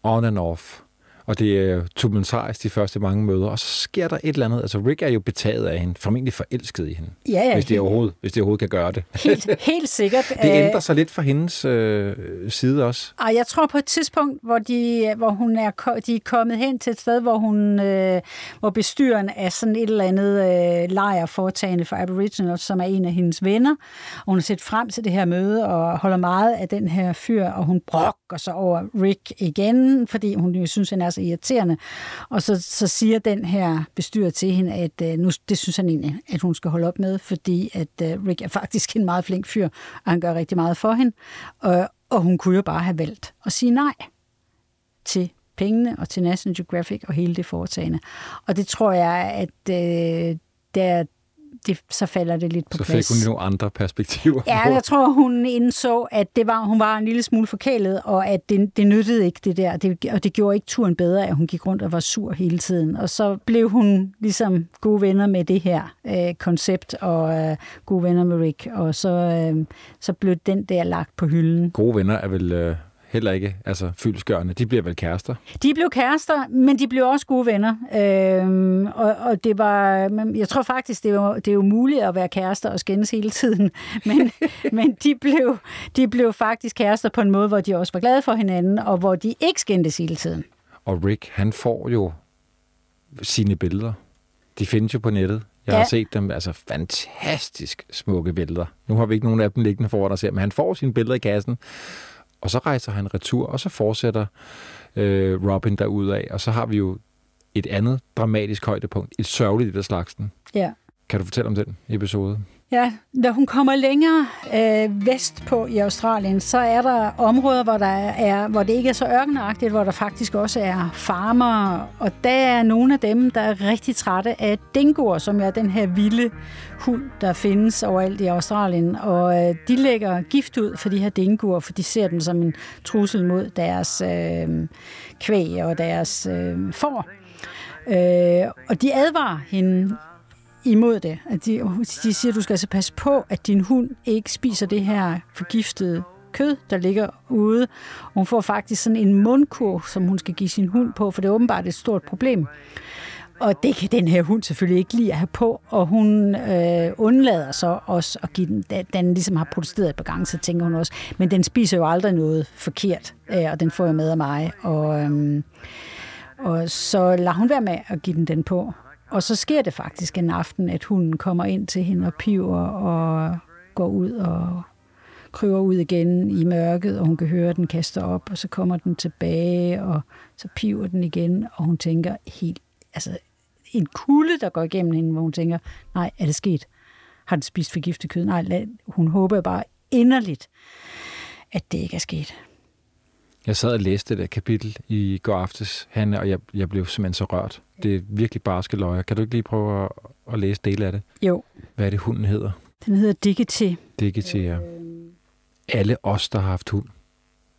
On 0.02 0.24
and 0.24 0.38
off 0.38 0.80
og 1.26 1.38
det 1.38 1.70
er 1.70 1.82
tumultarisk 1.96 2.62
de 2.62 2.70
første 2.70 3.00
mange 3.00 3.24
møder, 3.24 3.46
og 3.46 3.58
så 3.58 3.66
sker 3.66 4.08
der 4.08 4.18
et 4.24 4.32
eller 4.34 4.46
andet. 4.46 4.60
Altså, 4.60 4.78
Rick 4.78 5.02
er 5.02 5.08
jo 5.08 5.20
betaget 5.20 5.66
af 5.66 5.78
hende, 5.78 5.94
formentlig 5.98 6.32
forelsket 6.32 6.88
i 6.88 6.94
hende, 6.94 7.10
ja, 7.28 7.32
ja, 7.32 7.54
hvis, 7.54 7.64
det 7.64 7.80
overhovedet, 7.80 8.14
hvis 8.20 8.32
det 8.32 8.40
overhovedet 8.40 8.60
kan 8.60 8.68
gøre 8.68 8.92
det. 8.92 9.04
Helt, 9.14 9.60
helt 9.60 9.88
sikkert. 9.88 10.24
det 10.42 10.50
ændrer 10.50 10.80
sig 10.80 10.96
lidt 10.96 11.10
fra 11.10 11.22
hendes 11.22 11.64
øh, 11.64 12.16
side 12.48 12.84
også. 12.84 13.12
Og 13.18 13.34
jeg 13.34 13.46
tror 13.46 13.66
på 13.66 13.78
et 13.78 13.84
tidspunkt, 13.84 14.38
hvor, 14.42 14.58
de, 14.58 15.12
hvor 15.16 15.30
hun 15.30 15.56
er, 15.56 15.70
de 16.06 16.16
er 16.16 16.20
kommet 16.24 16.58
hen 16.58 16.78
til 16.78 16.90
et 16.90 17.00
sted, 17.00 17.20
hvor, 17.20 17.38
hun, 17.38 17.80
øh, 17.80 18.20
hvor 18.60 18.70
bestyren 18.70 19.30
er 19.36 19.48
sådan 19.48 19.76
et 19.76 19.90
eller 19.90 20.04
andet 20.04 20.40
øh, 20.40 20.90
lejrforetagende 20.90 21.84
for 21.84 21.96
Aboriginals, 21.96 22.62
som 22.62 22.80
er 22.80 22.84
en 22.84 23.04
af 23.04 23.12
hendes 23.12 23.44
venner. 23.44 23.76
Og 24.16 24.24
hun 24.26 24.36
har 24.36 24.42
set 24.42 24.60
frem 24.60 24.88
til 24.88 25.04
det 25.04 25.12
her 25.12 25.24
møde 25.24 25.66
og 25.66 25.98
holder 25.98 26.16
meget 26.16 26.54
af 26.54 26.68
den 26.68 26.88
her 26.88 27.12
fyr, 27.12 27.46
og 27.46 27.64
hun 27.64 27.80
brokker 27.86 28.36
sig 28.36 28.54
over 28.54 28.82
Rick 29.02 29.32
igen, 29.38 30.06
fordi 30.06 30.34
hun 30.34 30.54
jo 30.54 30.66
synes, 30.66 30.90
han 30.90 31.02
er 31.02 31.10
så 31.12 31.20
irriterende. 31.20 31.76
Og 32.28 32.42
så, 32.42 32.60
så 32.60 32.86
siger 32.86 33.18
den 33.18 33.44
her 33.44 33.84
bestyrer 33.94 34.30
til 34.30 34.52
hende, 34.52 34.72
at 34.72 35.02
øh, 35.02 35.18
nu, 35.18 35.30
det 35.48 35.58
synes 35.58 35.76
han 35.76 35.88
egentlig, 35.88 36.20
at 36.28 36.40
hun 36.40 36.54
skal 36.54 36.70
holde 36.70 36.88
op 36.88 36.98
med, 36.98 37.18
fordi 37.18 37.70
at 37.72 37.88
øh, 38.02 38.26
Rick 38.26 38.42
er 38.42 38.48
faktisk 38.48 38.96
en 38.96 39.04
meget 39.04 39.24
flink 39.24 39.46
fyr, 39.46 39.68
og 40.04 40.10
han 40.10 40.20
gør 40.20 40.34
rigtig 40.34 40.56
meget 40.56 40.76
for 40.76 40.92
hende. 40.92 41.12
Og, 41.58 41.88
og 42.10 42.20
hun 42.20 42.38
kunne 42.38 42.56
jo 42.56 42.62
bare 42.62 42.80
have 42.80 42.98
valgt 42.98 43.34
at 43.46 43.52
sige 43.52 43.70
nej 43.70 43.94
til 45.04 45.30
pengene 45.56 45.96
og 45.98 46.08
til 46.08 46.22
National 46.22 46.56
Geographic 46.56 47.02
og 47.08 47.14
hele 47.14 47.34
det 47.34 47.46
foretagende. 47.46 47.98
Og 48.46 48.56
det 48.56 48.66
tror 48.66 48.92
jeg, 48.92 49.32
at 49.34 49.74
øh, 49.74 50.36
der, 50.74 51.04
det, 51.66 51.80
så 51.90 52.06
falder 52.06 52.36
det 52.36 52.52
lidt 52.52 52.70
på 52.70 52.76
så 52.76 52.84
plads. 52.84 53.06
Så 53.06 53.14
fik 53.14 53.24
hun 53.24 53.32
nogle 53.32 53.46
andre 53.46 53.70
perspektiver. 53.70 54.42
Ja, 54.46 54.72
jeg 54.72 54.84
tror, 54.84 55.08
hun 55.08 55.46
indså, 55.46 56.00
at 56.10 56.36
det 56.36 56.46
var, 56.46 56.64
hun 56.64 56.80
var 56.80 56.98
en 56.98 57.04
lille 57.04 57.22
smule 57.22 57.46
forkælet, 57.46 58.00
og 58.04 58.26
at 58.26 58.48
det, 58.48 58.76
det 58.76 58.86
nyttede 58.86 59.24
ikke 59.26 59.40
det 59.44 59.56
der, 59.56 59.76
det, 59.76 60.04
og 60.12 60.24
det 60.24 60.32
gjorde 60.32 60.54
ikke 60.54 60.66
turen 60.66 60.96
bedre, 60.96 61.26
at 61.26 61.34
hun 61.34 61.46
gik 61.46 61.66
rundt 61.66 61.82
og 61.82 61.92
var 61.92 62.00
sur 62.00 62.32
hele 62.32 62.58
tiden. 62.58 62.96
Og 62.96 63.10
så 63.10 63.36
blev 63.46 63.68
hun 63.68 64.14
ligesom 64.20 64.66
gode 64.80 65.00
venner 65.00 65.26
med 65.26 65.44
det 65.44 65.60
her 65.60 65.94
øh, 66.06 66.34
koncept, 66.34 66.94
og 66.94 67.38
øh, 67.38 67.56
gode 67.86 68.02
venner 68.02 68.24
med 68.24 68.36
Rick, 68.36 68.68
og 68.74 68.94
så, 68.94 69.08
øh, 69.08 69.66
så 70.00 70.12
blev 70.12 70.36
den 70.36 70.64
der 70.64 70.84
lagt 70.84 71.16
på 71.16 71.26
hylden. 71.26 71.70
Gode 71.70 71.96
venner 71.96 72.14
er 72.14 72.28
vel... 72.28 72.52
Øh 72.52 72.76
heller 73.12 73.32
ikke 73.32 73.56
altså, 73.64 73.92
fyldskørende. 73.96 74.54
De 74.54 74.66
bliver 74.66 74.82
vel 74.82 74.96
kærester? 74.96 75.34
De 75.62 75.74
blev 75.74 75.90
kærester, 75.90 76.48
men 76.48 76.78
de 76.78 76.88
blev 76.88 77.06
også 77.06 77.26
gode 77.26 77.46
venner. 77.46 77.76
Øhm, 77.96 78.86
og, 78.86 79.14
og 79.20 79.44
det 79.44 79.58
var, 79.58 79.96
jeg 80.34 80.48
tror 80.48 80.62
faktisk, 80.62 81.02
det 81.02 81.10
er, 81.10 81.32
det 81.34 81.48
er 81.48 81.52
jo 81.52 81.62
muligt 81.62 82.02
at 82.02 82.14
være 82.14 82.28
kærester 82.28 82.70
og 82.70 82.80
skændes 82.80 83.10
hele 83.10 83.30
tiden, 83.30 83.70
men, 84.06 84.32
men 84.72 84.92
de, 85.04 85.14
blev, 85.20 85.58
de 85.96 86.08
blev 86.08 86.32
faktisk 86.32 86.76
kærester 86.76 87.08
på 87.08 87.20
en 87.20 87.30
måde, 87.30 87.48
hvor 87.48 87.60
de 87.60 87.76
også 87.76 87.90
var 87.92 88.00
glade 88.00 88.22
for 88.22 88.32
hinanden, 88.34 88.78
og 88.78 88.96
hvor 88.98 89.14
de 89.14 89.34
ikke 89.40 89.60
skændtes 89.60 89.96
hele 89.98 90.16
tiden. 90.16 90.44
Og 90.84 91.04
Rick, 91.04 91.28
han 91.32 91.52
får 91.52 91.88
jo 91.88 92.12
sine 93.22 93.56
billeder. 93.56 93.92
De 94.58 94.66
findes 94.66 94.94
jo 94.94 94.98
på 94.98 95.10
nettet. 95.10 95.42
Jeg 95.66 95.72
Ja. 95.72 95.78
har 95.78 95.84
set 95.84 96.14
dem, 96.14 96.30
altså 96.30 96.52
fantastisk 96.52 97.84
smukke 97.90 98.32
billeder. 98.32 98.64
Nu 98.88 98.96
har 98.96 99.06
vi 99.06 99.14
ikke 99.14 99.26
nogen 99.26 99.40
af 99.40 99.52
dem 99.52 99.62
liggende 99.62 99.88
foran 99.88 100.12
os 100.12 100.20
her, 100.20 100.30
men 100.30 100.38
han 100.40 100.52
får 100.52 100.74
sine 100.74 100.94
billeder 100.94 101.14
i 101.14 101.18
kassen, 101.18 101.58
og 102.42 102.50
så 102.50 102.58
rejser 102.58 102.92
han 102.92 103.14
retur, 103.14 103.46
og 103.46 103.60
så 103.60 103.68
fortsætter 103.68 104.26
øh, 104.96 105.46
Robin 105.46 105.76
af, 106.10 106.28
og 106.30 106.40
så 106.40 106.50
har 106.50 106.66
vi 106.66 106.76
jo 106.76 106.98
et 107.54 107.66
andet 107.66 108.00
dramatisk 108.16 108.66
højdepunkt, 108.66 109.14
et 109.18 109.26
sørgeligt 109.26 109.76
af 109.76 109.84
slagsen. 109.84 110.32
Ja. 110.54 110.72
Kan 111.08 111.20
du 111.20 111.24
fortælle 111.24 111.48
om 111.48 111.54
den 111.54 111.76
episode? 111.88 112.38
Ja, 112.72 112.92
når 113.12 113.30
hun 113.30 113.46
kommer 113.46 113.76
længere 113.76 114.26
øh, 114.54 115.06
vest 115.06 115.44
på 115.46 115.66
i 115.66 115.78
Australien, 115.78 116.40
så 116.40 116.58
er 116.58 116.82
der 116.82 117.10
områder, 117.18 117.64
hvor, 117.64 117.78
der 117.78 117.86
er, 117.86 118.48
hvor 118.48 118.62
det 118.62 118.72
ikke 118.72 118.88
er 118.88 118.92
så 118.92 119.06
ørkenagtigt, 119.06 119.70
hvor 119.70 119.84
der 119.84 119.90
faktisk 119.90 120.34
også 120.34 120.60
er 120.60 120.90
farmer, 120.94 121.88
og 121.98 122.12
der 122.24 122.30
er 122.30 122.62
nogle 122.62 122.94
af 122.94 123.00
dem, 123.00 123.30
der 123.30 123.40
er 123.40 123.60
rigtig 123.60 123.96
trætte 123.96 124.42
af 124.42 124.58
dingoer, 124.74 125.18
som 125.18 125.40
er 125.40 125.50
den 125.50 125.70
her 125.70 125.86
vilde 125.86 126.30
hund, 126.80 127.02
der 127.20 127.32
findes 127.32 127.82
overalt 127.82 128.20
i 128.20 128.26
Australien, 128.26 128.96
og 128.96 129.48
øh, 129.48 129.54
de 129.68 129.76
lægger 129.76 130.22
gift 130.22 130.58
ud 130.58 130.76
for 130.76 130.88
de 130.88 130.98
her 130.98 131.10
dingoer, 131.10 131.60
for 131.60 131.72
de 131.72 131.82
ser 131.82 132.08
den 132.08 132.20
som 132.20 132.42
en 132.42 132.54
trussel 132.84 133.24
mod 133.24 133.50
deres 133.50 134.00
øh, 134.00 134.68
kvæg 135.20 135.64
og 135.64 135.78
deres 135.78 136.26
øh, 136.30 136.72
får. 136.72 137.08
Øh, 137.88 138.50
og 138.68 138.82
de 138.82 138.94
advarer 138.94 139.40
hende 139.46 139.96
imod 140.64 141.00
det. 141.00 141.18
At 141.30 141.44
de, 141.44 141.60
de 142.02 142.14
siger, 142.14 142.32
at 142.32 142.36
du 142.36 142.40
skal 142.40 142.52
altså 142.52 142.66
passe 142.66 142.92
på, 142.92 143.24
at 143.28 143.46
din 143.46 143.60
hund 143.60 143.90
ikke 144.04 144.32
spiser 144.32 144.66
det 144.66 144.80
her 144.84 145.18
forgiftede 145.34 146.02
kød, 146.32 146.56
der 146.70 146.76
ligger 146.76 147.08
ude. 147.28 147.62
Og 148.04 148.12
hun 148.14 148.26
får 148.26 148.40
faktisk 148.40 148.82
sådan 148.82 148.96
en 148.96 149.14
mundkur, 149.14 149.84
som 149.88 150.02
hun 150.02 150.18
skal 150.18 150.34
give 150.34 150.48
sin 150.48 150.66
hund 150.66 150.92
på, 150.92 151.10
for 151.10 151.20
det 151.20 151.28
er 151.28 151.32
åbenbart 151.32 151.66
et 151.66 151.74
stort 151.74 152.02
problem. 152.02 152.46
Og 153.40 153.62
det 153.62 153.76
kan 153.76 153.88
den 153.92 154.08
her 154.08 154.22
hund 154.22 154.42
selvfølgelig 154.42 154.78
ikke 154.78 154.94
lide 154.94 155.12
at 155.12 155.18
have 155.18 155.26
på, 155.26 155.60
og 155.68 155.86
hun 155.86 156.34
øh, 156.34 156.92
undlader 156.98 157.52
så 157.52 157.78
også 157.86 158.18
at 158.22 158.32
give 158.32 158.46
den, 158.46 158.62
da 158.62 158.84
den 158.92 159.14
ligesom 159.14 159.36
har 159.36 159.48
protesteret 159.52 159.88
et 159.88 159.96
par 159.96 160.04
gange, 160.04 160.26
så 160.26 160.38
tænker 160.38 160.64
hun 160.64 160.74
også, 160.74 160.92
men 161.18 161.30
den 161.30 161.44
spiser 161.44 161.76
jo 161.76 161.90
aldrig 161.90 162.12
noget 162.12 162.46
forkert, 162.54 163.14
øh, 163.30 163.44
og 163.52 163.60
den 163.60 163.70
får 163.70 163.86
jo 163.86 163.92
med 163.92 164.10
af 164.10 164.16
mig, 164.16 164.52
og, 164.60 165.00
øh, 165.00 165.42
og 166.38 166.70
så 166.70 167.16
lader 167.16 167.32
hun 167.32 167.48
være 167.48 167.60
med 167.60 167.78
at 167.86 168.02
give 168.02 168.16
den 168.16 168.24
den 168.24 168.42
på. 168.42 168.72
Og 169.12 169.22
så 169.22 169.36
sker 169.36 169.62
det 169.62 169.74
faktisk 169.74 170.18
en 170.18 170.30
aften, 170.30 170.70
at 170.70 170.84
hunden 170.84 171.16
kommer 171.16 171.44
ind 171.44 171.66
til 171.66 171.84
hende 171.84 172.06
og 172.06 172.14
piver 172.14 172.58
og 172.58 173.38
går 173.74 173.86
ud 173.86 174.10
og 174.10 174.62
kryver 175.32 175.60
ud 175.60 175.74
igen 175.74 176.30
i 176.30 176.44
mørket, 176.44 176.98
og 176.98 177.06
hun 177.06 177.16
kan 177.16 177.26
høre, 177.26 177.50
at 177.50 177.56
den 177.56 177.66
kaster 177.66 178.02
op, 178.02 178.30
og 178.30 178.38
så 178.38 178.48
kommer 178.48 178.76
den 178.76 178.96
tilbage, 178.96 179.82
og 179.82 180.00
så 180.36 180.48
piver 180.56 180.86
den 180.86 181.04
igen, 181.04 181.46
og 181.54 181.64
hun 181.64 181.78
tænker 181.78 182.16
helt, 182.26 182.60
altså 182.94 183.18
en 183.72 183.86
kulde, 183.86 184.38
der 184.40 184.48
går 184.48 184.62
igennem 184.62 184.92
hende, 184.92 185.12
hvor 185.12 185.20
hun 185.20 185.32
tænker, 185.32 185.58
nej, 185.94 186.10
er 186.18 186.26
det 186.26 186.34
sket? 186.34 186.66
Har 187.24 187.36
den 187.36 187.42
spist 187.42 187.72
forgiftet 187.72 188.10
kød? 188.10 188.24
Nej, 188.24 188.42
lad, 188.42 188.66
hun 188.86 189.08
håber 189.08 189.40
bare 189.40 189.64
inderligt, 189.90 190.48
at 191.52 191.72
det 191.72 191.78
ikke 191.78 191.96
er 191.96 192.00
sket. 192.00 192.34
Jeg 193.46 193.56
sad 193.56 193.72
og 193.72 193.80
læste 193.80 194.16
det 194.16 194.30
kapitel 194.30 194.76
i 194.88 195.20
går 195.22 195.36
aftes, 195.36 195.88
Hanne, 195.90 196.20
og 196.20 196.28
jeg, 196.28 196.38
jeg 196.54 196.68
blev 196.68 196.86
simpelthen 196.86 197.14
så 197.14 197.24
rørt. 197.24 197.62
Det 197.82 197.96
er 197.96 198.00
virkelig 198.08 198.42
barske 198.42 198.76
løjer. 198.76 199.02
Kan 199.02 199.16
du 199.16 199.22
ikke 199.22 199.34
lige 199.34 199.42
prøve 199.42 199.84
at, 199.84 199.90
at 200.32 200.38
læse 200.38 200.60
dele 200.64 200.86
af 200.86 200.92
det? 200.92 201.02
Jo. 201.22 201.44
Hvad 201.74 201.86
er 201.86 201.90
det, 201.90 201.98
hunden 201.98 202.24
hedder? 202.24 202.50
Den 202.86 202.96
hedder 202.96 203.12
Diggity. 203.24 203.72
Diggity, 204.00 204.36
ja. 204.36 204.58
Alle 205.68 205.96
os, 206.02 206.28
der 206.28 206.38
har 206.38 206.50
haft 206.50 206.68
hund, 206.70 206.86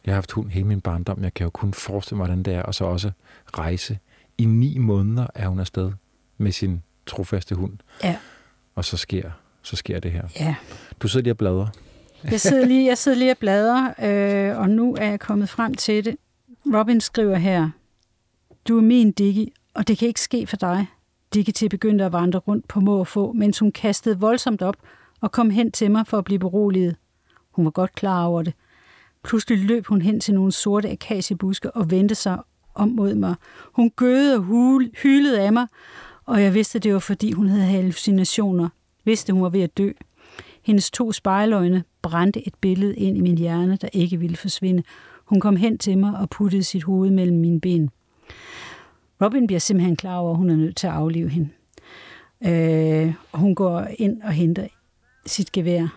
Jeg 0.05 0.11
har 0.11 0.15
haft 0.15 0.31
hund 0.31 0.49
hele 0.49 0.67
min 0.67 0.81
barndom. 0.81 1.23
Jeg 1.23 1.33
kan 1.33 1.43
jo 1.43 1.49
kun 1.49 1.73
forestille 1.73 2.17
mig, 2.17 2.25
hvordan 2.25 2.43
det 2.43 2.53
er. 2.53 2.61
Og 2.61 2.75
så 2.75 2.85
også 2.85 3.11
rejse. 3.57 3.99
I 4.37 4.45
ni 4.45 4.77
måneder 4.77 5.27
er 5.35 5.47
hun 5.47 5.59
afsted 5.59 5.91
med 6.37 6.51
sin 6.51 6.83
trofaste 7.05 7.55
hund. 7.55 7.77
Ja. 8.03 8.17
Og 8.75 8.85
så 8.85 8.97
sker, 8.97 9.31
så 9.61 9.75
sker 9.75 9.99
det 9.99 10.11
her. 10.11 10.23
Ja. 10.39 10.55
Du 10.99 11.07
sidder 11.07 11.23
lige 11.23 11.33
og 11.33 11.37
bladrer. 11.37 11.67
Jeg 12.31 12.41
sidder 12.41 12.65
lige, 12.65 12.85
jeg 12.85 12.97
sidder 12.97 13.17
lige 13.17 13.31
og 13.31 13.37
bladrer, 13.37 13.93
øh, 14.51 14.59
og 14.59 14.69
nu 14.69 14.95
er 14.95 15.05
jeg 15.05 15.19
kommet 15.19 15.49
frem 15.49 15.73
til 15.73 16.05
det. 16.05 16.15
Robin 16.65 17.01
skriver 17.01 17.35
her, 17.35 17.69
Du 18.67 18.77
er 18.77 18.81
min 18.81 19.11
Diggy, 19.11 19.53
og 19.73 19.87
det 19.87 19.97
kan 19.97 20.07
ikke 20.07 20.21
ske 20.21 20.47
for 20.47 20.57
dig. 20.57 20.87
Diggy 21.33 21.49
til 21.51 21.69
begyndte 21.69 22.05
at 22.05 22.11
vandre 22.11 22.39
rundt 22.39 22.67
på 22.67 22.79
må 22.79 22.97
og 22.97 23.07
få, 23.07 23.31
mens 23.31 23.59
hun 23.59 23.71
kastede 23.71 24.19
voldsomt 24.19 24.61
op 24.61 24.75
og 25.21 25.31
kom 25.31 25.49
hen 25.49 25.71
til 25.71 25.91
mig 25.91 26.07
for 26.07 26.17
at 26.17 26.23
blive 26.25 26.39
beroliget. 26.39 26.95
Hun 27.51 27.65
var 27.65 27.71
godt 27.71 27.95
klar 27.95 28.25
over 28.25 28.41
det. 28.41 28.53
Pludselig 29.23 29.59
løb 29.59 29.85
hun 29.87 30.01
hen 30.01 30.19
til 30.19 30.33
nogle 30.33 30.51
sorte 30.51 30.91
akaciebuske 30.91 31.71
og 31.71 31.91
vendte 31.91 32.15
sig 32.15 32.37
om 32.75 32.89
mod 32.89 33.15
mig. 33.15 33.35
Hun 33.73 33.91
gøede 33.95 34.35
og 34.35 34.41
hul, 34.41 34.91
hylede 35.03 35.41
af 35.41 35.53
mig, 35.53 35.67
og 36.25 36.43
jeg 36.43 36.53
vidste, 36.53 36.79
det 36.79 36.93
var 36.93 36.99
fordi 36.99 37.31
hun 37.31 37.47
havde 37.47 37.65
hallucinationer. 37.65 38.69
Vidste, 39.03 39.33
hun 39.33 39.43
var 39.43 39.49
ved 39.49 39.61
at 39.61 39.77
dø. 39.77 39.91
Hendes 40.65 40.91
to 40.91 41.11
spejløjne 41.11 41.83
brændte 42.01 42.47
et 42.47 42.55
billede 42.61 42.95
ind 42.95 43.17
i 43.17 43.21
min 43.21 43.37
hjerne, 43.37 43.75
der 43.75 43.89
ikke 43.93 44.17
ville 44.17 44.35
forsvinde. 44.35 44.83
Hun 45.25 45.39
kom 45.39 45.55
hen 45.55 45.77
til 45.77 45.97
mig 45.97 46.17
og 46.17 46.29
puttede 46.29 46.63
sit 46.63 46.83
hoved 46.83 47.11
mellem 47.11 47.37
mine 47.37 47.61
ben. 47.61 47.89
Robin 49.21 49.47
bliver 49.47 49.59
simpelthen 49.59 49.95
klar 49.95 50.17
over, 50.17 50.31
at 50.31 50.37
hun 50.37 50.49
er 50.49 50.55
nødt 50.55 50.75
til 50.75 50.87
at 50.87 50.93
aflive 50.93 51.29
hende. 51.29 51.49
Øh, 52.45 53.13
og 53.31 53.39
hun 53.39 53.55
går 53.55 53.87
ind 53.97 54.21
og 54.21 54.31
henter 54.31 54.67
sit 55.25 55.51
gevær. 55.51 55.87